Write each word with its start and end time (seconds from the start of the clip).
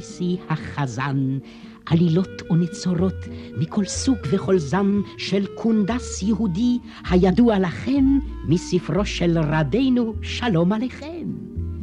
פייסי 0.00 0.36
החזן, 0.48 1.38
עלילות 1.86 2.42
ונצורות 2.50 3.14
מכל 3.56 3.84
סוג 3.84 4.16
וכל 4.30 4.58
זן 4.58 5.00
של 5.18 5.46
קונדס 5.46 6.22
יהודי 6.22 6.78
הידוע 7.10 7.58
לכם 7.58 8.04
מספרו 8.48 9.04
של 9.04 9.38
רדינו 9.38 10.14
שלום 10.22 10.72
עליכם. 10.72 11.39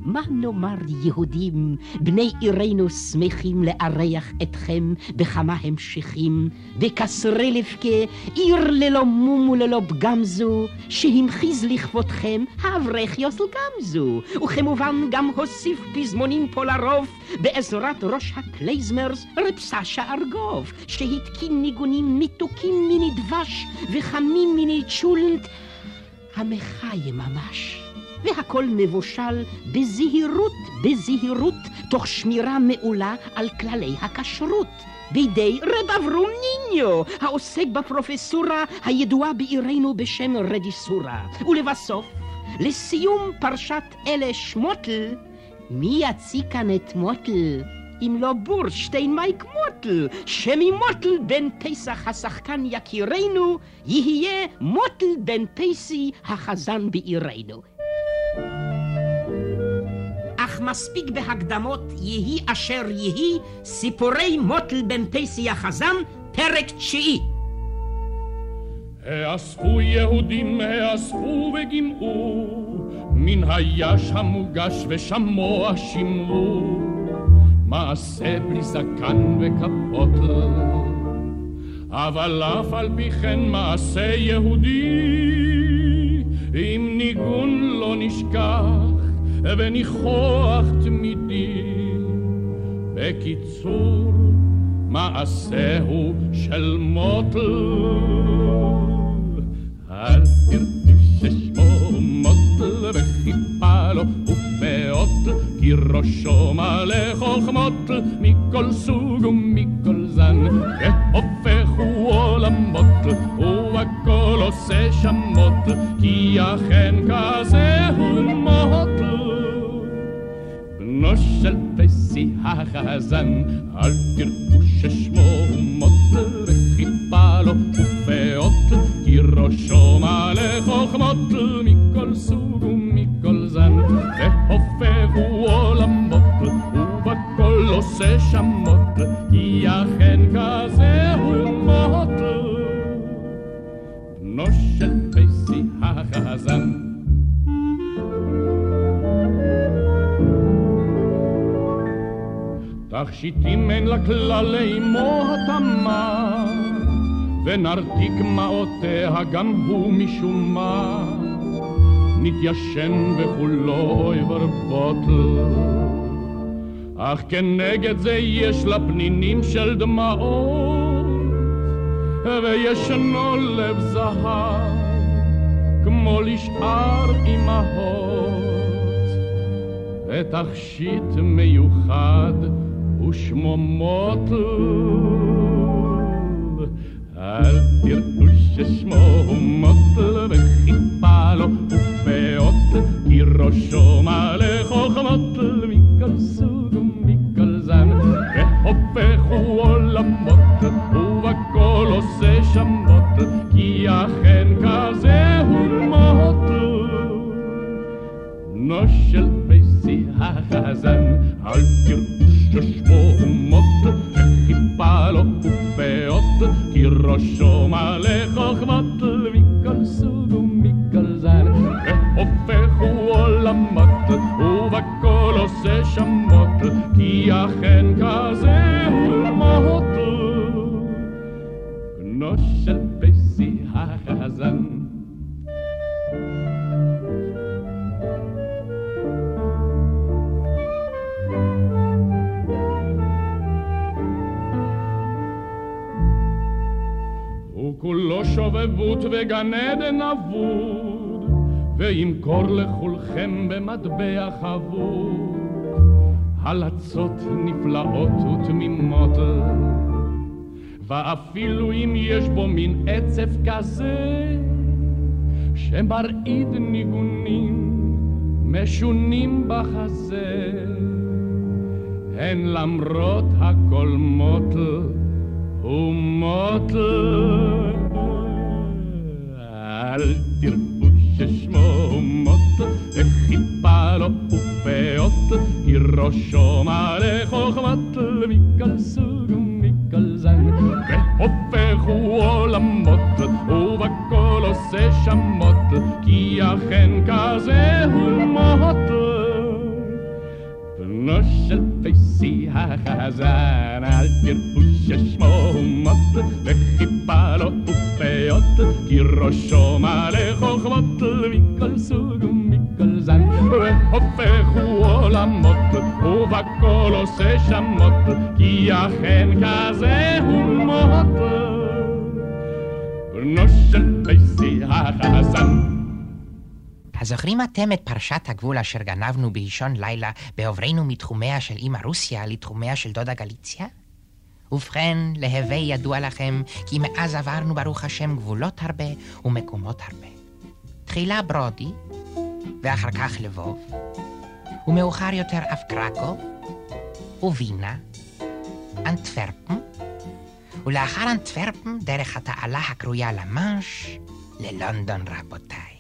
מה 0.08 0.22
נאמר 0.32 0.76
יהודים, 1.04 1.76
בני 1.96 2.32
עירנו 2.42 2.90
שמחים 2.90 3.64
לארח 3.64 4.32
אתכם 4.44 4.94
בכמה 5.16 5.58
המשכים, 5.62 6.50
בקסרי 6.80 7.52
לבכה, 7.52 8.14
עיר 8.36 8.72
ללא 8.72 9.06
מום 9.06 9.50
וללא 9.50 9.82
פגם 9.88 10.24
זו, 10.24 10.68
שהמחיז 10.90 11.66
לכבודכם 11.66 12.44
האברך 12.62 13.20
יוסל 13.20 13.44
גמזו, 13.44 14.22
וכמובן 14.44 14.96
גם 15.12 15.32
הוסיף 15.36 15.80
פזמונים 15.96 16.48
פה 16.48 16.66
לרוב, 16.66 17.08
בעזרת 17.42 18.04
ראש 18.04 18.34
הקלייזמרס 18.36 19.26
רב 19.38 19.60
סשה 19.60 20.14
ארגוב, 20.14 20.74
שהתקין 20.88 21.62
ניגונים 21.62 22.20
מתוקים 22.20 22.88
מיני 22.88 23.10
דבש 23.12 23.66
וחמים 23.94 24.56
מיני 24.56 24.82
צ'ולנט, 24.88 25.48
המחיה 26.36 27.12
ממש. 27.12 27.87
והכל 28.24 28.66
מבושל 28.66 29.44
בזהירות, 29.74 30.52
בזהירות, 30.84 31.54
תוך 31.90 32.08
שמירה 32.08 32.60
מעולה 32.60 33.16
על 33.36 33.50
כללי 33.50 33.96
הכשרות. 34.02 34.68
בידי 35.12 35.60
רב 35.64 35.92
אברום 35.92 36.30
ניניו, 36.42 37.02
העוסק 37.22 37.68
בפרופסורה 37.74 38.64
הידועה 38.86 39.34
בעירנו 39.34 39.94
בשם 39.94 40.38
רז'יסורה. 40.38 41.28
ולבסוף, 41.48 42.06
לסיום 42.60 43.32
פרשת 43.40 43.84
אלה 44.08 44.34
שמוטל, 44.34 45.16
מי 45.70 46.00
יציג 46.02 46.52
כאן 46.52 46.76
את 46.76 46.96
מוטל? 46.96 47.62
אם 48.02 48.18
לא 48.20 48.34
בורשטיין 48.34 49.16
מייק 49.16 49.44
מוטל, 49.46 50.08
שממוטל 50.26 51.18
בן 51.26 51.48
פסח 51.60 52.08
השחקן 52.08 52.64
יקירנו, 52.66 53.60
יהיה 53.86 54.48
מוטל 54.62 55.06
בן 55.18 55.44
פסי 55.54 56.12
החזן 56.26 56.92
בעירנו. 56.92 57.77
אך 60.38 60.62
מספיק 60.62 61.10
בהקדמות 61.10 61.82
יהי 62.02 62.40
אשר 62.46 62.84
יהי 62.90 63.40
סיפורי 63.64 64.38
מוטל 64.38 64.82
בן 64.88 65.06
פסי 65.12 65.50
החזן, 65.50 65.96
פרק 66.32 66.66
תשיעי. 66.78 67.20
האספו 69.06 69.82
יהודים, 69.82 70.62
האספו 70.62 71.54
וגימאו, 71.56 72.48
מן 73.12 73.44
היש 73.44 74.12
המוגש 74.12 74.86
ושמוע 74.88 75.78
שמרו, 75.78 76.80
מעשה 77.66 78.40
בלי 78.40 78.62
זקן 78.62 79.38
וכפות, 79.40 80.10
אבל 81.90 82.44
אף 82.44 82.74
על 82.74 82.90
פי 82.96 83.12
כן 83.12 83.40
מעשה 83.40 84.16
יהודי, 84.16 84.88
אם 84.92 84.98
ניגון 84.98 85.32
לא 85.32 85.37
נשכח 88.08 88.66
וניחוח 89.58 90.66
תמידי. 90.84 91.64
בקיצור, 92.94 94.14
מעשהו 94.90 96.14
של 96.34 96.78
מוטל. 96.80 97.40
אל 99.92 100.22
תראו 100.50 100.98
ששמו 101.20 102.02
מוטל 102.02 102.90
וחיפה 102.94 103.94
לו 103.94 104.04
ופאות, 104.24 105.38
כי 105.60 105.74
ראשו 105.74 106.54
מלא 106.54 107.16
חוכמות 107.16 107.90
מכל 108.22 108.72
סוג 108.72 109.26
ומכל 109.26 110.06
זן, 110.08 110.48
והופכו 110.82 111.84
עולמות 111.84 113.06
ובכל 113.38 114.40
עושה 114.42 114.92
שמות, 114.92 115.78
כי 116.02 116.38
אכן 116.40 116.96
פסי 122.18 122.30
החזן, 122.44 123.44
אל 123.76 123.92
תראו 124.18 124.62
ששמו 124.64 125.22
מוטל 125.60 126.44
וחיפה 126.44 127.42
לו 127.42 127.54
ופאות, 127.74 128.82
כי 129.06 129.20
ראשו 129.20 130.00
מלא 130.00 130.62
חוכמות 130.66 131.18
מכל 131.64 132.16
סוג 132.16 132.64
ומכל 132.64 133.48
זן, 133.48 133.74
והופכו 134.20 135.52
עולמות 135.52 136.22
ובכל 136.74 137.68
עושה 137.70 138.20
שמות, 138.20 139.08
כי 139.32 139.64
אכן 139.68 140.07
תכשיטים 153.08 153.72
אין 153.72 153.88
לה 153.88 154.06
כללי 154.06 154.80
מוהתמה, 154.80 156.46
ונרתיק 157.46 158.12
מעותיה 158.24 159.24
גם 159.32 159.62
הוא 159.68 159.94
משום 159.94 160.54
מה, 160.54 161.04
נתיישן 162.22 162.92
וכולו 163.18 163.74
אויבר 163.74 164.48
בוטל. 164.48 165.44
אך 166.98 167.22
כנגד 167.30 167.98
זה 167.98 168.14
יש 168.14 168.66
לה 168.66 168.80
פנינים 168.80 169.44
של 169.44 169.78
דמעות, 169.78 171.06
וישנו 172.44 173.36
לב 173.36 173.80
זהב, 173.80 174.78
כמו 175.84 176.22
לשאר 176.22 177.12
אמהות, 177.28 178.44
ותכשיט 180.08 181.16
מיוחד 181.16 182.67
ושמו 183.10 183.58
מוטל. 183.58 184.36
אל 187.18 187.56
תראו 187.84 188.28
ששמו 188.56 189.34
מוטל 189.42 190.28
וחיפה 190.30 191.34
לו 191.34 191.48
ופאות, 191.66 192.84
כי 193.08 193.22
ראשו 193.22 194.02
מלא 194.04 194.64
חוכמות 194.64 195.38
מכל 195.68 196.20
סוג 196.20 196.76
ומכל 196.76 197.62
זן, 197.62 197.90
והופכו 198.64 199.36
עולמות 199.36 200.64
ובכל 200.94 201.88
עושה 201.90 202.44
שמות, 202.54 203.30
כי 203.52 203.86
אכן 203.90 204.48
כזה 204.64 205.40
הוא 205.40 205.68
מוטל. 205.82 206.78
בנו 208.54 208.82
של 209.12 209.28
פסי 209.48 210.06
החזן, 210.20 211.04
אל 211.46 211.62
תראו 211.88 212.27
ששמו 212.62 213.28
מוט, 213.28 213.94
וחיפה 214.14 215.12
לו 215.12 215.24
ופאות, 215.40 216.52
כי 216.74 216.86
ראשו 216.86 217.68
מלא 217.68 218.28
חוכמות 218.34 218.86
מכל 219.34 219.86
סוג 219.86 220.34
ומכל 220.34 221.18
זן, 221.18 221.46
והופכו 222.16 222.86
עולמות, 222.86 223.84
ובכל 223.84 223.87
וגן 249.28 249.54
עדן 249.54 250.02
אבוד, 250.02 251.32
וימכור 251.78 252.44
לכולכם 252.44 253.48
במטבע 253.50 254.30
חבוד. 254.42 255.38
על 256.46 256.64
נפלאות 257.46 258.10
ותמימות. 258.10 259.18
ואפילו 260.88 261.72
אם 261.72 261.94
יש 261.96 262.30
בו 262.30 262.48
מין 262.48 262.86
עצב 262.88 263.50
כזה, 263.50 264.38
שמרעיד 265.56 266.48
ניגונים 266.60 267.74
משונים 268.44 269.48
בחזה, 269.48 270.52
הן 272.18 272.46
למרות 272.46 273.26
הכל 273.40 273.88
מוטל 273.98 274.82
ומוטל. 275.64 277.17
ראשו 286.08 286.64
מלא 286.64 287.26
חוכמת 287.26 287.98
מכל 288.28 288.78
סוג 288.80 289.32
ומכל 289.32 290.16
זן. 290.16 290.50
והופכו 291.20 291.92
עולמות, 291.92 293.20
ובכל 293.48 294.44
עושה 294.48 294.92
שמות, 295.06 295.84
כי 296.06 296.40
אכן 296.42 296.90
כזה 297.08 297.86
הוא 297.86 298.24
מוטל. 298.24 299.08
בנו 300.80 301.14
של 301.48 301.62
פייסי 301.84 302.48
החזן, 302.54 303.84
אל 303.84 304.08
תראו 304.24 304.62
ששמו 304.86 305.64
מוט, 305.64 306.26
וחיפה 306.44 307.38
לו 307.38 307.52
ופאות, 307.64 308.68
כי 308.90 309.00
ראשו 309.00 309.80
מלא 309.80 310.36
חוכמות 310.40 311.02
מכל 311.32 311.78
סוג 311.78 312.07
ובכל 316.88 317.00
עושה 317.00 317.40
שמות, 317.40 317.94
כי 318.38 318.70
אכן 318.72 319.30
כזה 319.36 320.18
הוא 320.22 320.44
מוט. 320.44 321.22
בנו 323.14 323.50
של 323.72 324.04
פייסי 324.06 324.60
החזן. 324.70 325.78
הזוכרים 327.02 327.42
אתם 327.42 327.72
את 327.72 327.82
פרשת 327.84 328.22
הגבול 328.28 328.58
אשר 328.58 328.80
גנבנו 328.84 329.34
באישון 329.34 329.76
לילה 329.76 330.12
בעוברנו 330.38 330.86
מתחומיה 330.86 331.42
של 331.42 331.56
אמא 331.62 331.78
רוסיה 331.84 332.26
לתחומיה 332.26 332.76
של 332.76 332.92
דודה 332.92 333.14
גליציה? 333.14 333.66
ובכן, 334.52 334.98
להווי 335.16 335.56
ידוע 335.56 336.00
לכם 336.00 336.42
כי 336.68 336.80
מאז 336.80 337.16
עברנו 337.16 337.56
ברוך 337.56 337.84
השם 337.84 338.16
גבולות 338.16 338.60
הרבה 338.62 338.86
ומקומות 339.26 339.82
הרבה. 339.82 340.08
תחילה 340.86 341.22
ברודי, 341.22 341.72
ואחר 342.64 342.92
כך 342.92 343.12
לבוב, 343.20 343.72
ומאוחר 344.68 345.14
יותר 345.14 345.40
אף 345.54 345.62
קרקוב, 345.70 346.37
ווינה, 347.22 347.76
אנטוורפן, 348.86 349.56
ולאחר 350.66 351.12
אנטוורפן 351.12 351.80
דרך 351.82 352.18
התעלה 352.18 352.60
הקרויה 352.60 353.12
למאנש, 353.14 353.98
ללונדון 354.40 355.02
רבותיי. 355.08 355.78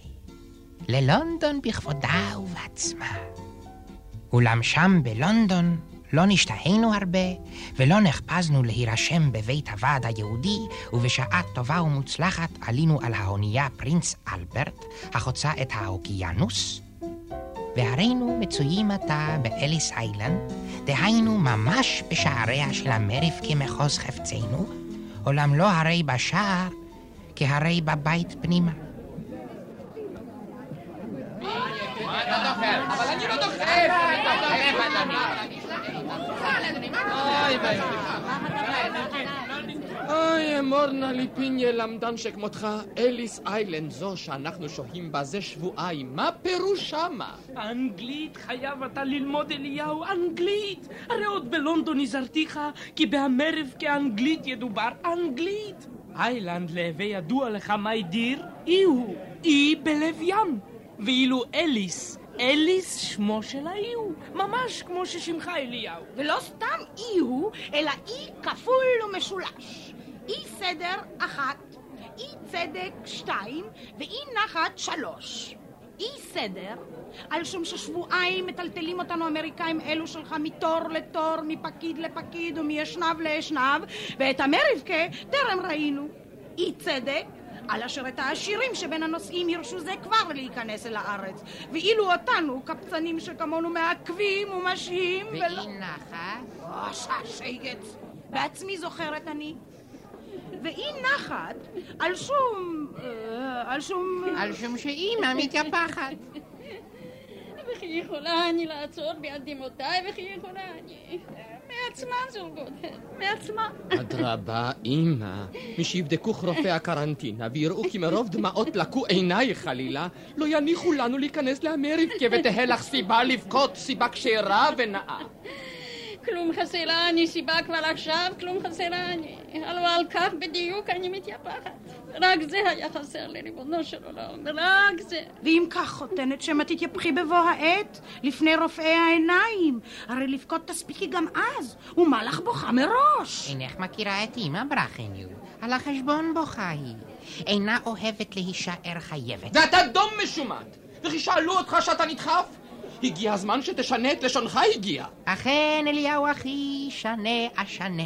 ללונדון 0.87 1.59
בכבודה 1.63 2.37
ובעצמה. 2.37 3.17
אולם 4.33 4.63
שם 4.63 4.99
בלונדון 5.03 5.77
לא 6.13 6.25
נשתהינו 6.25 6.93
הרבה, 6.93 7.27
ולא 7.75 7.99
נחפזנו 7.99 8.63
להירשם 8.63 9.31
בבית 9.31 9.69
הוועד 9.69 10.05
היהודי, 10.05 10.59
ובשעה 10.93 11.41
טובה 11.55 11.81
ומוצלחת 11.81 12.49
עלינו 12.61 12.99
על 13.01 13.13
האונייה 13.13 13.67
פרינס 13.77 14.15
אלברט, 14.33 14.85
החוצה 15.13 15.51
את 15.61 15.69
האוקיינוס, 15.73 16.81
והרינו 17.77 18.37
מצויים 18.39 18.91
עתה 18.91 19.37
באליס 19.41 19.91
איילנד, 19.91 20.53
דהיינו 20.85 21.37
ממש 21.37 22.03
בשעריה 22.11 22.73
של 22.73 22.91
המריף 22.91 23.33
כמחוז 23.43 23.97
חפצנו, 23.97 24.65
אולם 25.25 25.55
לא 25.55 25.69
הרי 25.71 26.03
בשער, 26.03 26.67
כהרי 27.35 27.81
בבית 27.81 28.35
פנימה. 28.41 28.71
אבל 32.87 33.07
אני 33.07 33.27
לא 33.27 33.35
דוחף! 33.35 33.57
אדוני. 36.69 36.89
אוי, 37.47 37.96
אמורנה 40.67 41.11
לי 41.11 41.27
פיניה 41.35 41.71
למדן 41.71 42.17
שכמותך, 42.17 42.67
אליס 42.97 43.41
איילנד 43.45 43.91
זו 43.91 44.17
שאנחנו 44.17 44.69
שוהים 44.69 45.11
בה 45.11 45.23
זה 45.23 45.41
שבועיים, 45.41 46.15
מה 46.15 46.29
פירוש 46.41 46.89
שמה? 46.89 47.35
אנגלית 47.57 48.37
חייב 48.37 48.83
אתה 48.83 49.03
ללמוד 49.03 49.51
אליהו, 49.51 50.03
אנגלית! 50.03 50.87
הרי 51.09 51.25
עוד 51.25 51.51
בלונדון 51.51 51.99
הזהרתיך 51.99 52.59
כי 52.95 53.05
בהמרב 53.05 53.73
כאנגלית 53.79 54.47
ידובר 54.47 54.89
אנגלית! 55.05 55.87
איילנד 56.15 56.71
להווה 56.71 57.05
ידוע 57.05 57.49
לך 57.49 57.73
מי 57.83 58.03
דיר? 58.03 58.43
אי 58.67 58.83
הוא, 58.83 59.15
אי 59.43 59.75
בלב 59.75 60.15
ים. 60.21 60.59
ואילו 60.99 61.43
אליס, 61.55 62.17
אליס 62.39 62.97
שמו 62.97 63.43
של 63.43 63.67
האי 63.67 63.93
הוא, 63.93 64.13
ממש 64.33 64.81
כמו 64.81 65.05
ששמך 65.05 65.51
אליהו. 65.57 66.03
ולא 66.15 66.37
סתם 66.39 66.79
אי 66.97 67.19
הוא, 67.19 67.51
אלא 67.73 67.91
אי 68.07 68.29
כפול 68.43 68.85
ומשולש. 69.09 69.93
אי 70.27 70.45
סדר 70.45 70.95
אחת, 71.19 71.57
אי 72.17 72.27
צדק 72.45 72.91
שתיים, 73.05 73.65
ואי 73.97 74.19
נחת 74.35 74.77
שלוש. 74.77 75.55
אי 75.99 76.19
סדר, 76.19 76.75
על 77.29 77.43
שום 77.43 77.65
ששבועיים 77.65 78.45
מטלטלים 78.47 78.99
אותנו 78.99 79.27
אמריקאים 79.27 79.81
אלו 79.81 80.07
שלך 80.07 80.35
מתור 80.39 80.79
לתור, 80.89 81.35
מפקיד 81.47 81.97
לפקיד 81.97 82.57
ומישנב 82.57 83.19
לאשנב, 83.19 83.83
ואת 84.19 84.39
המרבקה 84.39 85.17
טרם 85.29 85.65
ראינו. 85.65 86.07
אי 86.57 86.73
צדק, 86.79 87.23
על 87.69 87.83
אשר 87.83 88.07
את 88.07 88.19
העשירים 88.19 88.75
שבין 88.75 89.03
הנוסעים 89.03 89.49
ירשו 89.49 89.79
זה 89.79 89.93
כבר 90.03 90.33
להיכנס 90.33 90.85
אל 90.85 90.95
הארץ, 90.95 91.43
ואילו 91.71 92.11
אותנו, 92.13 92.61
קפצנים 92.65 93.19
שכמונו 93.19 93.69
מעכבים 93.69 94.51
ומשהים 94.51 95.27
ולא... 95.27 95.39
ואי 95.39 95.67
נחת? 95.79 96.63
או, 96.63 96.93
ששייגץ, 97.25 97.95
בעצמי 98.29 98.77
זוכרת 98.77 99.27
אני. 99.27 99.55
ואי 100.67 101.01
נחת 101.01 101.67
על 101.99 102.15
שום... 102.15 102.87
אה, 103.03 103.73
על 103.73 103.81
שום... 103.81 104.23
על 104.37 104.53
שום 104.53 104.77
שאימא 104.77 105.33
מתייפחת. 105.35 106.13
וכי 107.71 107.85
יכולה 107.85 108.49
אני 108.49 108.65
לעצור 108.65 109.13
ביד 109.21 109.41
דמעותיי, 109.45 110.01
וכי 110.09 110.21
יכולה 110.37 110.61
אני... 110.71 111.19
מעצמה 111.67 112.15
זולגות, 112.29 112.71
מעצמה. 113.19 113.69
אדרבה, 113.89 114.71
אמא, 114.85 115.45
משיבדקוך 115.79 116.43
רופאי 116.43 116.71
הקרנטינה 116.71 117.47
ויראו 117.53 117.83
כי 117.91 117.97
מרוב 117.97 118.29
דמעות 118.29 118.75
לקו 118.75 119.05
עינייך 119.05 119.57
חלילה, 119.57 120.07
לא 120.37 120.45
יניחו 120.47 120.91
לנו 120.91 121.17
להיכנס 121.17 121.63
לאמריקה 121.63 122.25
ותהא 122.31 122.65
לך 122.65 122.81
סיבה 122.81 123.23
לבכות, 123.23 123.75
סיבה 123.75 124.09
כשרה 124.09 124.69
ונאה. 124.77 125.19
כלום 126.29 126.51
חסרה 126.61 127.09
אני 127.09 127.27
סיבה 127.27 127.53
כבר 127.65 127.79
עכשיו, 127.83 128.31
כלום 128.39 128.57
חסרה 128.67 129.05
אני. 129.13 129.35
הלוא 129.53 129.87
על 129.87 130.05
כך 130.09 130.29
בדיוק 130.39 130.89
אני 130.89 131.09
מתייפחת. 131.09 131.71
רק 132.21 132.39
זה 132.49 132.57
היה 132.69 132.87
חסר 132.89 133.27
לי, 133.27 133.41
ריבונו 133.41 133.83
של 133.83 133.97
עולם, 134.03 134.47
רק 134.47 135.01
זה. 135.01 135.19
ואם 135.43 135.65
כך, 135.69 135.89
חותנת, 135.89 136.41
שמא 136.41 136.63
תתייפחי 136.63 137.11
בבוא 137.11 137.35
העת, 137.35 137.99
לפני 138.23 138.55
רופאי 138.55 138.93
העיניים. 138.93 139.79
הרי 140.07 140.27
לבכות 140.27 140.67
תספיקי 140.67 141.07
גם 141.07 141.25
אז, 141.35 141.75
ומה 141.97 142.23
לך 142.23 142.39
בוכה 142.39 142.71
מראש? 142.71 143.49
אינך 143.49 143.79
מכירה 143.79 144.23
את 144.23 144.37
אמא 144.37 144.63
ברכניו, 144.69 145.27
על 145.61 145.73
החשבון 145.73 146.33
בוכה 146.33 146.69
היא. 146.69 146.95
אינה 147.47 147.77
אוהבת 147.85 148.35
להישאר 148.35 148.99
חייבת. 148.99 149.51
ואתה 149.53 149.77
דום 149.93 150.09
משומט! 150.23 150.77
וכי 151.03 151.19
שאלו 151.19 151.57
אותך 151.57 151.77
שאתה 151.81 152.05
נדחף? 152.05 152.45
הגיע 153.03 153.33
הזמן 153.33 153.61
שתשנה 153.61 154.11
את 154.11 154.23
לשונך 154.23 154.59
הגיע. 154.75 155.05
אכן, 155.25 155.85
אליהו 155.87 156.31
אחי, 156.31 156.87
שנה 156.89 157.47
אשנה. 157.55 158.03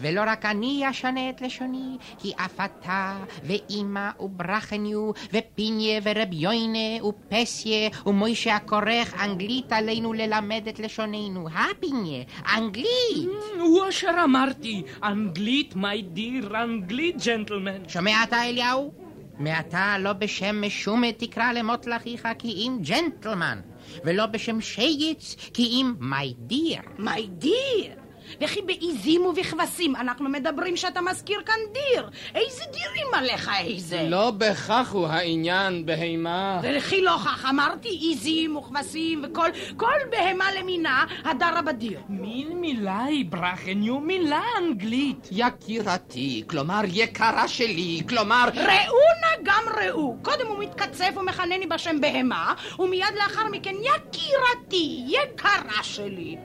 ולא 0.00 0.20
רק 0.26 0.44
אני 0.44 0.90
אשנה 0.90 1.30
את 1.30 1.40
לשוני, 1.40 1.96
כי 2.18 2.32
אף 2.36 2.60
אתה, 2.60 3.16
ואימא, 3.44 4.10
וברכניו, 4.20 5.10
ופיניה, 5.32 6.00
ורב 6.02 6.32
יוינה, 6.32 7.04
ופסיה, 7.04 7.90
ומוישה 8.06 8.56
הכורך 8.56 9.14
אנגלית 9.24 9.72
עלינו 9.72 10.12
ללמד 10.12 10.68
את 10.68 10.78
לשוננו. 10.78 11.48
הפיניה, 11.54 12.24
אנגלית! 12.56 13.28
הוא 13.60 13.88
אשר 13.88 14.14
אמרתי, 14.24 14.82
אנגלית, 15.02 15.76
מי 15.76 16.02
דיר, 16.02 16.62
אנגלית, 16.62 17.26
ג'נטלמן. 17.26 17.88
שומע 17.88 18.24
אתה, 18.24 18.44
אליהו? 18.48 18.92
מעתה 19.38 19.96
לא 19.98 20.12
בשם 20.12 20.60
משומה 20.60 21.12
תקרא 21.12 21.52
למות 21.52 21.86
לאחיך 21.86 22.28
כי 22.38 22.48
אם 22.48 22.78
ג'נטלמן. 22.82 23.60
ולא 24.04 24.26
בשם 24.26 24.60
שייץ, 24.60 25.36
כי 25.54 25.62
אם 25.62 25.94
מי 26.00 26.34
דיר. 26.38 26.80
מי 26.98 27.26
דיר? 27.26 28.03
וכי 28.40 28.62
בעיזים 28.62 29.26
ובכבשים 29.26 29.96
אנחנו 29.96 30.28
מדברים 30.28 30.76
שאתה 30.76 31.00
מזכיר 31.00 31.40
כאן 31.46 31.54
דיר. 31.72 32.10
איזה 32.34 32.62
דירים 32.72 33.14
עליך 33.14 33.50
איזה? 33.64 34.06
לא 34.08 34.30
בכך 34.30 34.92
הוא 34.92 35.06
העניין, 35.06 35.86
בהמה. 35.86 36.60
וכי 36.62 37.02
לא 37.02 37.16
כך 37.24 37.46
אמרתי 37.50 37.88
עיזים 37.88 38.56
וכבשים 38.56 39.24
וכל 39.24 39.48
כל 39.76 39.92
בהמה 40.10 40.44
למינה 40.58 41.04
הדרה 41.24 41.62
בדיר. 41.62 42.00
מין 42.08 42.60
מילה 42.60 43.04
היא 43.04 43.24
ברחניו, 43.28 44.00
מילה 44.00 44.42
אנגלית. 44.58 45.28
יקירתי, 45.32 46.44
כלומר 46.46 46.80
יקרה 46.92 47.48
שלי, 47.48 48.02
כלומר... 48.08 48.44
ראו 48.54 49.04
נא 49.22 49.42
גם 49.42 49.62
ראו. 49.80 50.16
קודם 50.22 50.46
הוא 50.46 50.58
מתקצף 50.58 51.10
ומכנני 51.16 51.66
בשם 51.66 52.00
בהמה, 52.00 52.54
ומיד 52.78 53.14
לאחר 53.16 53.48
מכן 53.50 53.74
יקירתי, 53.80 55.04
יקרה 55.06 55.82
שלי. 55.82 56.36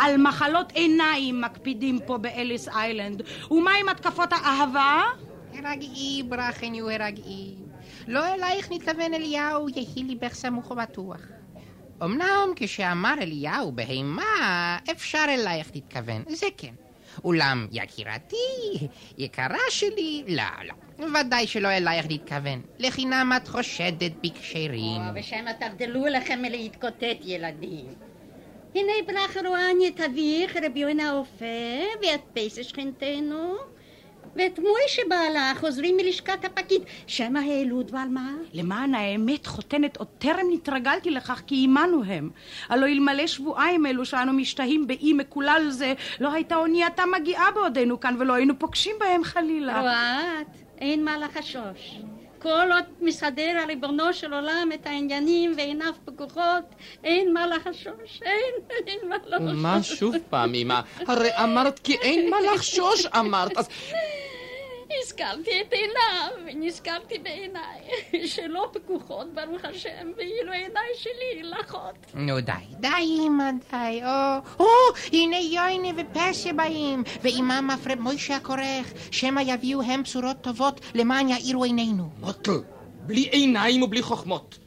על 0.00 0.16
מחלות 0.16 0.72
עיניים 0.72 1.40
מקפידים 1.40 1.98
פה 2.06 2.18
באליס 2.18 2.68
איילנד. 2.68 3.22
ומה 3.50 3.70
עם 3.80 3.88
התקפות 3.88 4.32
האהבה? 4.32 5.02
הרגעי, 5.52 6.22
ברחניו, 6.28 6.90
הרגעי. 6.90 7.54
לא 8.08 8.34
אלייך 8.34 8.72
נתכוון 8.72 9.14
אליהו, 9.14 9.68
יהי 9.68 10.04
ליבך 10.04 10.34
סמוך 10.34 10.70
ובטוח. 10.70 11.20
אמנם 12.02 12.48
כשאמר 12.56 13.14
אליהו 13.20 13.72
בהמה, 13.72 14.78
אפשר 14.90 15.24
אלייך 15.28 15.70
תתכוון, 15.70 16.22
זה 16.28 16.46
כן. 16.56 16.74
אולם 17.24 17.66
יקירתי, 17.72 18.36
יקרה 19.18 19.58
שלי, 19.70 20.24
לא, 20.28 20.42
לא. 20.64 21.04
ודאי 21.20 21.46
שלא 21.46 21.68
אלייך 21.68 22.06
להתכוון. 22.10 22.62
לחינם 22.78 23.32
את 23.36 23.48
חושדת 23.48 24.12
בכשרים. 24.24 25.02
ושמא 25.14 25.50
תבדלו 25.60 26.06
לכם 26.06 26.42
מלהתקוטט 26.42 27.18
ילדים. 27.22 27.86
הנה 28.74 28.92
ברח 29.06 29.36
רואני 29.36 29.88
את 29.88 30.00
אביך, 30.00 30.56
רבי 30.64 30.80
יונה 30.80 31.10
האופה, 31.10 31.44
ואת 32.02 32.20
פייסה 32.32 32.62
שכנתנו, 32.62 33.54
ואת 34.36 34.58
מוישה 34.58 35.02
בעלה 35.08 35.52
חוזרים 35.56 35.96
מלשכת 35.96 36.44
הפקיד. 36.44 36.82
שמא 37.06 37.38
העלו 37.38 37.82
דבר 37.82 38.04
מה? 38.10 38.32
למען 38.52 38.94
האמת, 38.94 39.46
חותנת, 39.46 39.96
עוד 39.96 40.08
טרם 40.18 40.46
נתרגלתי 40.52 41.10
לכך 41.10 41.42
כי 41.46 41.64
עמנו 41.64 42.04
הם. 42.04 42.30
הלא 42.68 42.86
אלמלא 42.86 43.26
שבועיים 43.26 43.86
אלו 43.86 44.04
שאנו 44.04 44.32
משתהים 44.32 44.86
באי 44.86 45.12
מקולל 45.12 45.66
זה, 45.70 45.94
לא 46.20 46.32
הייתה 46.32 46.56
אונייתה 46.56 47.02
מגיעה 47.20 47.50
בעודנו 47.50 48.00
כאן 48.00 48.16
ולא 48.18 48.32
היינו 48.32 48.58
פוגשים 48.58 48.96
בהם 49.00 49.24
חלילה. 49.24 49.80
רואת, 49.80 50.46
אין 50.78 51.04
מה 51.04 51.18
לחשוש. 51.18 52.00
כל 52.42 52.72
עוד 52.72 52.84
מסדר 53.00 53.58
הריבונו 53.62 54.12
של 54.12 54.34
עולם 54.34 54.68
את 54.74 54.86
העניינים 54.86 55.52
ועיניו 55.56 55.92
פקוחות, 56.04 56.64
אין 57.04 57.32
מה 57.32 57.46
לחשוש, 57.46 58.20
אין, 58.22 58.84
אין 58.86 59.08
מה 59.08 59.16
לחשוש. 59.26 59.52
ומה 59.52 59.82
שוב 59.82 60.14
פעם, 60.30 60.54
אמא? 60.54 60.80
הרי 61.06 61.28
אמרת 61.42 61.78
כי 61.78 61.96
אין 61.96 62.30
מה 62.30 62.36
לחשוש, 62.40 63.06
אמרת, 63.06 63.56
אז... 63.56 63.68
הזכרתי 65.02 65.50
את 65.60 65.72
עיניו, 65.72 66.30
ונזכרתי 66.46 67.18
בעיניי, 67.18 67.80
שלא 68.34 68.70
פקוחות, 68.72 69.34
ברוך 69.34 69.64
השם, 69.64 70.12
ואילו 70.16 70.52
עיניי 70.52 70.90
שלי 70.96 71.42
לחות. 71.42 71.94
נו 72.14 72.40
די, 72.40 72.52
די 72.80 73.18
אמא, 73.26 73.50
די, 73.70 74.00
או, 74.04 74.38
או, 74.60 74.66
הנה 75.12 75.38
יוינה 75.38 75.88
ופסיה 75.96 76.52
באים, 76.52 77.02
ועמם 77.22 77.70
מפרד 77.74 78.00
מוישה 78.00 78.36
הכורך, 78.36 78.92
שמא 79.10 79.40
יביאו 79.40 79.82
הם 79.82 80.02
בשורות 80.02 80.36
טובות 80.40 80.80
למען 80.94 81.28
יאירו 81.28 81.64
עינינו. 81.64 82.10
מוטל, 82.20 82.60
בלי 83.06 83.22
עיניים 83.22 83.82
ובלי 83.82 84.02
חוכמות. 84.02 84.58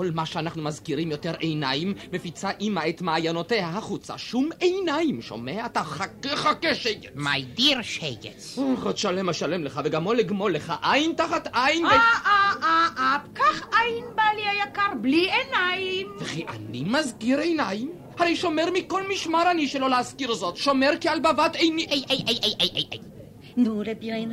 כל 0.00 0.10
מה 0.14 0.26
שאנחנו 0.26 0.62
מזכירים 0.62 1.10
יותר 1.10 1.32
עיניים, 1.38 1.94
מפיצה 2.12 2.50
אימא 2.60 2.80
את 2.88 3.02
מעיינותיה 3.02 3.68
החוצה. 3.68 4.18
שום 4.18 4.48
עיניים, 4.60 5.22
שומע? 5.22 5.66
אתה 5.66 5.82
חכה 5.82 6.36
חכה 6.36 6.74
שייגץ. 6.74 7.10
מי 7.14 7.44
דיר 7.44 7.82
שייגץ. 7.82 8.58
עוד 8.82 8.98
שלם 8.98 9.28
אשלם 9.28 9.64
לך, 9.64 9.80
וגם 9.84 10.02
מול 10.02 10.16
לגמול 10.16 10.54
לך, 10.54 10.72
עין 10.82 11.12
תחת 11.16 11.48
עין. 11.52 11.86
אה, 11.86 11.90
אה, 11.90 12.52
אה, 12.62 12.88
אה, 12.98 13.16
קח 13.32 13.68
עין 13.72 14.04
בעלי 14.14 14.48
היקר, 14.48 14.94
בלי 15.00 15.30
עיניים. 15.32 16.06
וכי 16.20 16.44
אני 16.48 16.84
מזכיר 16.86 17.38
עיניים? 17.38 17.92
הרי 18.18 18.36
שומר 18.36 18.64
מכל 18.74 19.02
משמר 19.12 19.50
אני 19.50 19.68
שלא 19.68 19.90
להזכיר 19.90 20.34
זאת. 20.34 20.56
שומר 20.56 20.90
כעל 21.00 21.20
בבת 21.20 21.56
עיני... 21.56 21.86
איי, 21.90 22.04
איי, 22.10 22.24
איי, 22.28 22.38
איי, 22.42 22.54
איי, 22.60 22.84
איי. 22.92 23.00
נו, 23.56 23.82
רבי 23.86 24.26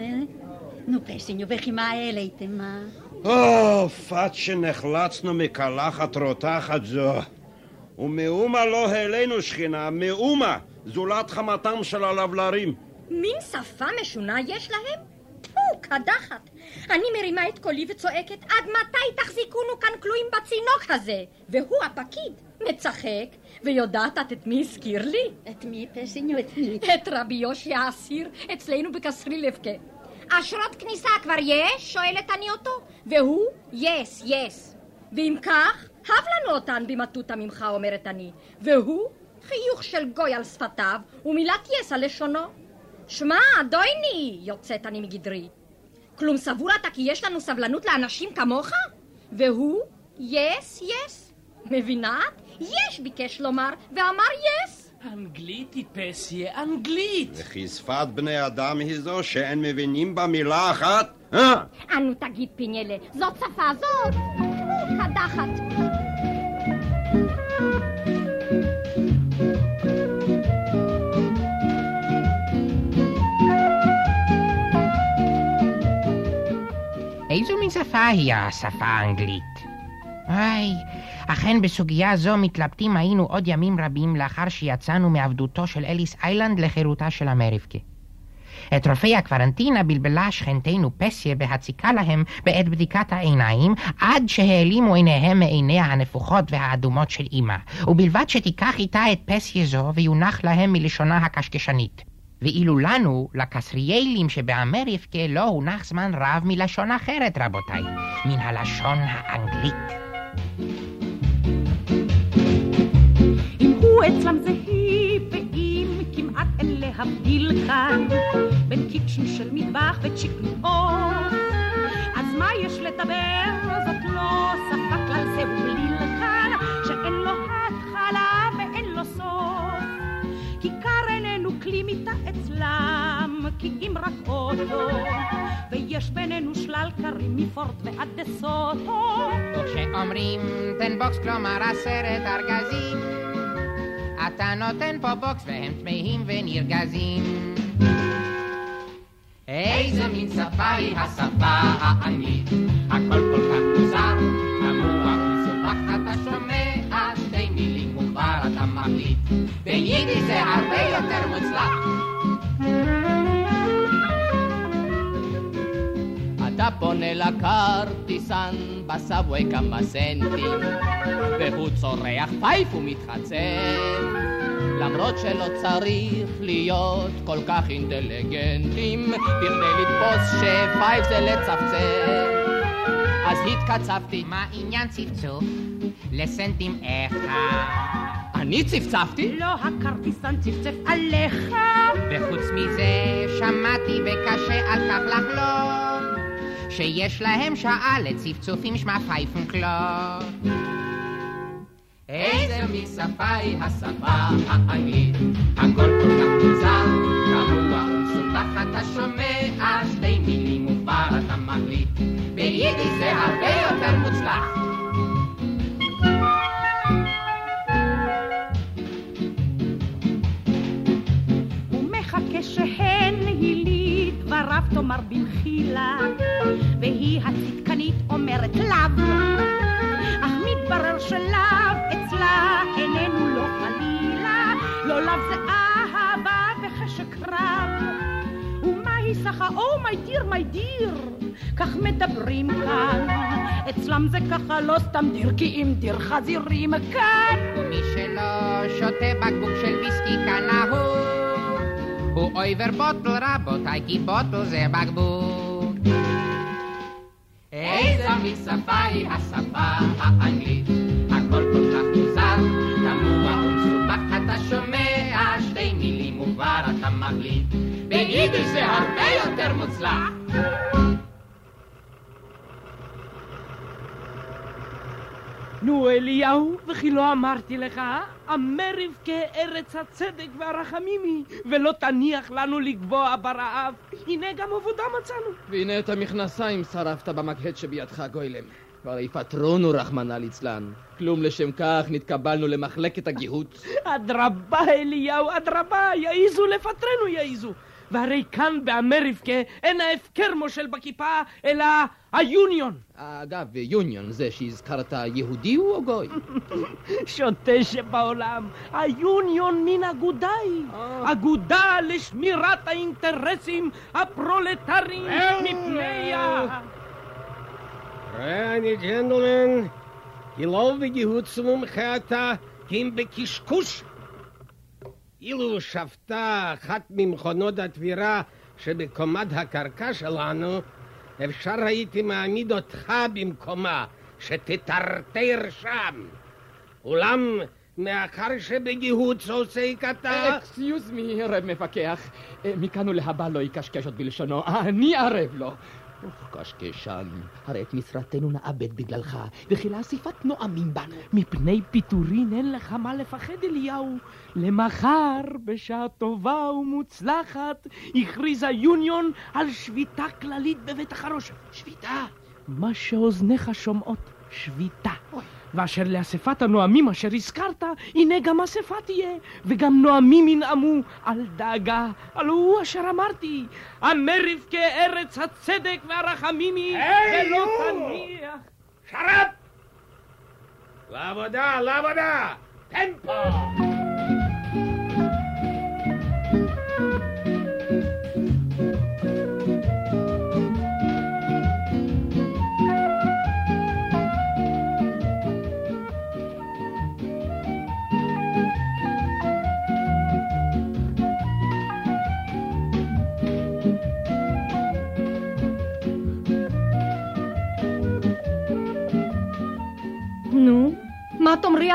נו 0.87 0.99
פסיניו, 1.05 1.47
וכי 1.49 1.71
מה 1.71 1.87
העליתם, 1.87 2.57
מה? 2.57 2.79
או, 3.25 3.89
פת 3.89 4.33
שנחלצנו 4.33 5.33
מקלחת 5.33 6.17
רותחת 6.17 6.85
זו. 6.85 7.13
ומאומה 7.99 8.65
לא 8.65 8.87
העלינו 8.87 9.41
שכינה, 9.41 9.89
מאומה, 9.89 10.57
זולת 10.85 11.31
חמתם 11.31 11.83
של 11.83 12.03
הלבלרים. 12.03 12.75
מין 13.09 13.41
שפה 13.51 13.85
משונה 14.01 14.35
יש 14.47 14.71
להם? 14.71 15.05
פו, 15.53 15.79
קדחת. 15.81 16.49
אני 16.89 17.03
מרימה 17.17 17.49
את 17.49 17.59
קולי 17.59 17.85
וצועקת, 17.89 18.43
עד 18.43 18.69
מתי 18.69 19.21
תחזיקונו 19.23 19.79
כאן 19.81 19.89
כלואים 19.99 20.25
בצינוק 20.27 20.85
הזה? 20.89 21.23
והוא 21.49 21.83
הפקיד, 21.85 22.33
מצחק, 22.69 23.35
ויודעת 23.63 24.17
את 24.31 24.47
מי 24.47 24.59
הזכיר 24.59 25.05
לי? 25.05 25.51
את 25.51 25.65
מי, 25.65 25.87
פסיניו, 25.93 26.39
את 26.39 26.57
מי? 26.57 26.79
את 26.93 27.07
רבי 27.11 27.35
יושי 27.35 27.73
האסיר 27.73 28.29
אצלנו 28.53 28.91
בקסרי 28.91 29.41
לבקה. 29.41 29.96
אשרות 30.29 30.75
כניסה 30.79 31.09
כבר 31.23 31.35
יש? 31.39 31.93
שואלת 31.93 32.31
אני 32.37 32.49
אותו. 32.49 32.71
והוא, 33.05 33.45
יס, 33.73 34.23
יס. 34.25 34.75
ואם 35.11 35.35
כך, 35.41 35.89
הב 36.05 36.09
לנו 36.09 36.55
אותן 36.55 36.83
במטותא 36.87 37.33
ממך, 37.33 37.65
אומרת 37.69 38.07
אני. 38.07 38.31
והוא, 38.61 39.09
חיוך 39.43 39.83
של 39.83 40.09
גוי 40.09 40.33
על 40.33 40.43
שפתיו, 40.43 40.99
ומילת 41.25 41.69
יס 41.79 41.91
על 41.91 42.05
לשונו. 42.05 42.39
שמע, 43.07 43.39
דויני, 43.69 44.39
יוצאת 44.41 44.85
אני 44.85 45.01
מגדרי. 45.01 45.49
כלום 46.15 46.37
סבור 46.37 46.69
אתה 46.81 46.89
כי 46.89 47.01
יש 47.05 47.23
לנו 47.23 47.41
סבלנות 47.41 47.85
לאנשים 47.85 48.33
כמוך? 48.33 48.69
והוא, 49.31 49.81
יס, 50.19 50.81
יס. 50.81 51.33
מבינה? 51.65 52.19
יש 52.59 52.99
ביקש 52.99 53.41
לומר, 53.41 53.69
ואמר 53.91 54.23
יס. 54.65 54.86
אנגלית 55.05 55.73
היא 55.73 55.85
פסיה, 55.93 56.63
אנגלית. 56.63 57.29
וכי 57.33 57.67
שפת 57.67 58.07
בני 58.13 58.45
אדם 58.45 58.79
היא 58.79 58.99
זו 58.99 59.23
שאין 59.23 59.61
מבינים 59.61 60.15
בה 60.15 60.27
מילה 60.27 60.71
אחת? 60.71 61.09
אה? 61.33 61.53
אנו 61.97 62.13
תגיד 62.13 62.49
פיניאלה, 62.55 62.95
זאת 63.13 63.37
שפה 63.37 63.63
זאת. 63.79 64.13
קדחת. 64.99 65.49
איזו 77.29 77.53
מין 77.59 77.69
שפה 77.69 78.05
היא 78.05 78.33
השפה 78.33 78.85
האנגלית? 78.85 79.43
היי, 80.27 80.73
אכן 81.27 81.61
בסוגיה 81.61 82.17
זו 82.17 82.37
מתלבטים 82.37 82.97
היינו 82.97 83.23
עוד 83.23 83.47
ימים 83.47 83.79
רבים 83.79 84.15
לאחר 84.15 84.49
שיצאנו 84.49 85.09
מעבדותו 85.09 85.67
של 85.67 85.85
אליס 85.85 86.15
איילנד 86.23 86.59
לחירותה 86.59 87.09
של 87.09 87.29
אמריקה. 87.29 87.77
את 88.75 88.87
רופאי 88.87 89.15
הקוורנטינה 89.15 89.83
בלבלה 89.83 90.31
שכנתנו 90.31 90.91
פסיה 90.97 91.35
בהציקה 91.35 91.93
להם 91.93 92.23
בעת 92.43 92.69
בדיקת 92.69 93.13
העיניים, 93.13 93.73
עד 93.99 94.23
שהעלימו 94.27 94.95
עיניהם 94.95 95.39
מעיניה 95.39 95.85
הנפוחות 95.85 96.45
והאדומות 96.51 97.09
של 97.09 97.25
אמא, 97.33 97.55
ובלבד 97.87 98.25
שתיקח 98.27 98.75
איתה 98.79 99.03
את 99.11 99.19
פסיה 99.25 99.65
זו 99.65 99.91
ויונח 99.95 100.43
להם 100.43 100.73
מלשונה 100.73 101.17
הקשקשנית. 101.17 102.03
ואילו 102.41 102.79
לנו, 102.79 103.29
לקסריאלים 103.33 104.29
שבאמריקה, 104.29 105.27
לא 105.29 105.43
הונח 105.43 105.85
זמן 105.85 106.11
רב 106.13 106.41
מלשון 106.45 106.91
אחרת, 106.91 107.37
רבותיי, 107.37 107.83
מן 108.25 108.39
הלשון 108.39 108.97
האנגלית. 109.01 110.96
הוא 113.81 114.03
אצלם 114.03 114.37
זהי, 114.43 115.19
ואם 115.31 115.87
כמעט 116.15 116.47
אין 116.59 116.79
להבדיל 116.79 117.65
כאן 117.67 118.07
בין 118.67 118.89
קיצ'ן 118.89 119.27
של 119.27 119.49
מטבח 119.51 119.99
וצ'יקן 120.01 120.47
אז 122.15 122.25
מה 122.37 122.49
יש 122.61 122.79
לדבר? 122.79 123.43
זאת 123.85 124.11
לא 124.13 124.51
שפה 124.69 124.95
כלל 125.07 125.25
זה 125.35 125.43
ובליל 125.43 125.97
כאן, 125.97 126.51
שאין 126.87 127.13
לו 127.13 127.31
התחלה 127.31 128.49
ואין 128.57 128.85
לו 128.85 129.05
סוף. 129.05 129.83
כי 130.61 130.84
car 130.84 131.07
איננו 131.09 131.49
כלי 131.63 131.83
מיטה 131.83 132.11
אצלם, 132.29 133.45
כי 133.59 133.71
אם 133.81 133.93
רק 133.97 134.27
אוטו, 134.27 134.87
ויש 135.71 136.09
בינינו 136.09 136.55
שלל 136.55 136.89
car 137.01 137.22
ים 137.22 137.35
מפורד 137.35 137.75
ועד 137.83 138.07
דה 138.15 138.48
סוטו. 138.48 139.29
וכשאומרים 139.55 140.41
ten 140.79 140.99
box 140.99 141.19
כלומר 141.19 141.63
עשרת 141.63 142.21
ארגזים, 142.25 142.97
אתה 144.27 144.53
נותן 144.55 144.95
פה 145.01 145.15
בוקס 145.15 145.43
והם 145.45 145.73
תמהים 145.79 146.23
ונרגזים. 146.25 147.53
איזה 149.47 150.07
מין 150.07 150.29
שפה 150.31 150.69
היא 150.71 150.97
השפה 150.97 151.45
האנגלית, 151.81 152.49
הכל 152.89 153.19
כל 153.19 153.41
כך 153.51 153.66
פונה 166.79 167.13
לכרטיסן 167.13 168.55
בסאבווי 168.87 169.45
כמה 169.51 169.83
סנטים, 169.83 170.61
והוא 171.39 171.69
צורח 171.81 172.29
פייף 172.39 172.75
ומתחצף, 172.75 174.01
למרות 174.81 175.17
שלא 175.17 175.45
צריך 175.61 176.27
להיות 176.39 177.11
כל 177.25 177.37
כך 177.47 177.69
אינטליגנטים, 177.69 179.11
בכדי 179.11 179.49
לתפוס 179.81 180.39
ש 180.39 180.61
five 180.61 181.05
זה 181.09 181.19
לצפצף. 181.19 182.37
אז 183.27 183.37
התקצפתי. 183.47 184.23
מה 184.27 184.45
עניין 184.53 184.87
צפצוף? 184.87 185.43
לסנטים 186.11 186.79
אחד. 186.83 188.17
אני 188.35 188.63
צפצפתי? 188.63 189.37
לא, 189.39 189.45
הכרטיסן 189.45 190.35
צפצף 190.39 190.73
עליך. 190.85 191.55
וחוץ 192.11 192.41
מזה, 192.55 193.25
שמעתי 193.39 194.01
וקשה 194.01 194.73
על 194.73 194.79
כך 194.89 195.01
לחלום, 195.07 195.76
שיש 196.69 197.21
להם 197.21 197.55
שעה 197.55 197.97
לצפצופים 198.03 198.77
שמה 198.77 198.97
five 199.07 199.54
o'clock. 199.54 200.47
איזה 202.09 202.61
משפה 202.73 203.29
היא 203.29 203.57
השפה 203.61 204.07
האנגלית, 204.07 205.15
הכל 205.57 205.89
כל 206.01 206.09
כך 206.19 206.43
מוזר, 206.43 206.85
קבוע 207.25 207.83
ומסובך, 207.83 208.61
אתה 208.61 208.79
שומע 208.93 209.81
שתי 209.91 210.19
מילים 210.19 210.67
וכבר 210.67 211.07
אתה 211.25 211.35
מחליט, 211.37 211.89
ביידיש 212.35 212.91
זה 212.99 213.11
הרבה 213.11 213.75
יותר 213.75 213.97
מוצלח. 213.97 214.67
דבריו 224.59 224.73
תאמר 224.73 224.99
במחילה, 225.09 225.97
והיא 226.79 227.21
הצדקנית 227.25 227.95
אומרת 228.09 228.55
לאו, 228.55 229.03
אך 230.21 230.31
מתברר 230.45 230.99
שלאו 230.99 231.77
אצלה 231.89 232.61
איננו 232.77 233.27
לא 233.35 233.45
חלילה, 233.59 234.53
לא 234.85 235.01
לאו 235.01 235.13
זה 235.29 235.35
אהבה 235.49 236.47
וחשק 236.61 237.17
רב. 237.27 237.83
ומהי 238.63 239.15
סחה, 239.15 239.47
או 239.47 239.79
מי 239.83 239.97
דיר, 240.05 240.23
מי 240.23 240.43
דיר, 240.43 240.95
כך 241.57 241.75
מדברים 241.75 242.49
כאן. 242.49 243.07
אצלם 243.69 244.07
זה 244.11 244.17
ככה 244.31 244.61
לא 244.61 244.79
סתם 244.79 245.05
דיר, 245.13 245.31
כי 245.37 245.45
אם 245.45 245.73
דיר 245.79 245.99
חזירים 245.99 246.71
כאן. 246.93 247.39
ומי 247.57 247.79
שלא 247.93 248.69
שותה 248.79 249.19
בקבוק 249.21 249.49
של 249.61 249.75
ויסקי 249.75 250.15
כנהוג, 250.25 251.06
הוא 252.17 252.31
אויבר 252.35 252.65
בוטל 252.77 253.23
רבותיי, 253.23 253.81
כי 253.87 253.99
בוטל 253.99 254.45
זה 254.45 254.65
בקבוק. 254.71 255.75
איזה 257.51 258.07
משפה 258.23 258.83
היא 258.83 259.07
השפה 259.07 259.85
האנגלית, 259.99 260.65
הכל 261.09 261.43
כל 261.53 261.71
כך 261.73 261.83
מוזר, 261.95 262.35
תמוה 262.75 263.35
ומסובך, 263.45 264.17
אתה 264.23 264.35
שומע 264.49 265.39
שתי 265.49 265.73
מילים 265.73 266.21
וכבר 266.21 266.61
אתה 266.79 266.89
מחליט, 266.89 267.45
ביידיש 267.87 268.47
זה 268.47 268.65
הרבה 268.65 269.07
יותר 269.25 269.53
מוצלח. 269.53 270.09
נו, 275.67 275.89
אליהו, 275.89 276.57
וכי 276.67 276.91
לא 276.91 277.11
אמרתי 277.11 277.57
לך, 277.57 277.81
אמריב 278.33 278.91
כארץ 279.03 279.75
הצדק 279.75 280.27
והרחמים 280.39 281.01
היא, 281.03 281.23
ולא 281.51 281.71
תניח 281.79 282.31
לנו 282.31 282.59
לגבוה 282.59 283.15
ברעב. 283.17 283.73
הנה 284.07 284.33
גם 284.33 284.49
עבודה 284.61 284.83
מצאנו. 284.99 285.35
והנה 285.49 285.79
את 285.79 285.89
המכנסיים 285.89 286.63
שרפת 286.63 287.09
במקהד 287.09 287.57
שבידך, 287.57 288.03
גוילם. 288.11 288.43
כבר 288.81 288.99
יפטרונו, 288.99 289.69
רחמנא 289.69 290.13
ליצלן. 290.13 290.71
כלום 290.97 291.23
לשם 291.23 291.51
כך 291.51 291.85
נתקבלנו 291.89 292.47
למחלקת 292.47 293.07
הגיהות. 293.07 293.65
אדרבה, 293.95 294.59
אליהו, 294.69 295.27
אדרבה, 295.37 295.91
יעיזו 295.95 296.45
לפטרנו, 296.45 297.07
יעיזו. 297.07 297.53
והרי 297.91 298.23
כאן 298.31 298.59
באמריבקה 298.63 299.41
אין 299.63 299.81
ההפקר 299.81 300.35
מושל 300.35 300.67
בכיפה, 300.67 301.21
אלא 301.45 301.65
היוניון. 302.13 302.73
אגב, 302.95 303.47
יוניון, 303.55 304.11
זה 304.11 304.31
שהזכרת 304.31 304.93
יהודי 305.15 305.55
הוא 305.55 305.71
או 305.75 305.83
גוי? 305.83 306.07
שוטה 307.05 307.63
שבעולם, 307.63 308.49
היוניון 308.73 309.65
מן 309.65 309.83
אגודה 309.83 310.31
היא. 310.43 310.65
אגודה 311.11 311.77
לשמירת 311.87 312.67
האינטרסים 312.67 313.69
הפרולטריים 313.93 315.05
מפני 315.43 316.13
ה... 316.13 316.61
Meine 318.17 318.75
Gentlemen, 318.81 319.69
glaube 320.39 320.87
גהות 320.87 321.27
כי 322.67 322.81
אם 322.81 322.91
בקשקוש. 322.95 323.83
אילו 325.27 325.61
שפטה 325.61 326.53
אחת 326.53 326.81
ממכונות 326.89 327.59
התבירה 327.59 328.21
שבקומת 328.57 329.27
הקרקע 329.31 329.93
שלנו, 329.93 330.61
אפשר 331.25 331.55
הייתי 331.65 332.01
מעמיד 332.01 332.51
אותך 332.51 332.93
במקומה, 333.13 333.85
שתטרטר 334.19 335.49
שם. 335.49 336.09
אולם 336.83 337.39
מאחר 337.77 338.39
שבגיהות 338.39 339.29
עוסק 339.29 339.83
אתה... 339.91 340.37
אקסיוז 340.37 340.91
מי, 340.91 341.23
רב 341.23 341.45
מפקח. 341.45 342.09
אה, 342.45 342.53
מכאן 342.57 342.89
ולהבא 342.89 343.27
לא 343.27 343.39
יקשקש 343.39 343.85
עוד 343.85 343.97
בלשונו, 343.97 344.43
אני 344.47 344.95
ערב 344.95 345.35
לו. 345.35 345.57
קשקשן, 346.31 347.07
הרי 347.45 347.61
את 347.61 347.73
משרתנו 347.73 348.29
נאבד 348.29 348.73
בגללך, 348.73 349.17
וכי 349.49 349.69
לאספת 349.69 350.25
נואמים 350.25 350.73
בנו. 350.73 350.95
מפני 351.13 351.61
פיטורין 351.71 352.33
אין 352.33 352.51
לך 352.51 352.71
מה 352.71 352.95
לפחד, 352.95 353.33
אליהו. 353.43 354.01
למחר, 354.35 355.21
בשעה 355.45 355.89
טובה 355.97 356.51
ומוצלחת, 356.51 357.67
הכריז 357.95 358.43
היוניון 358.43 359.11
על 359.33 359.51
שביתה 359.51 360.05
כללית 360.21 360.65
בבית 360.65 360.91
החרושת. 360.91 361.35
שביתה? 361.51 362.05
מה 362.47 362.73
שאוזניך 362.73 363.49
שומעות, 363.55 364.09
שביתה. 364.29 364.91
ואשר 365.53 365.83
לאספת 365.85 366.41
הנואמים 366.41 366.89
אשר 366.89 367.07
הזכרת, 367.13 367.63
הנה 367.95 368.15
גם 368.19 368.41
אספה 368.41 368.75
תהיה, 368.85 369.09
וגם 369.45 369.81
נואמים 369.81 370.27
ינאמו, 370.27 370.73
אל 371.07 371.25
דאגה, 371.35 371.87
הלא 372.15 372.33
הוא 372.33 372.61
אשר 372.61 372.81
אמרתי, 372.89 373.45
המריב 373.81 374.45
כארץ 374.49 375.17
הצדק 375.17 375.79
והרחמים 375.89 376.55
היא, 376.55 376.77
ולא 376.77 377.45
תניח. 377.57 378.35
שר"פ! 378.91 379.27
לעבודה, 380.89 381.61
לעבודה! 381.61 382.33
טמפו! 382.69 383.76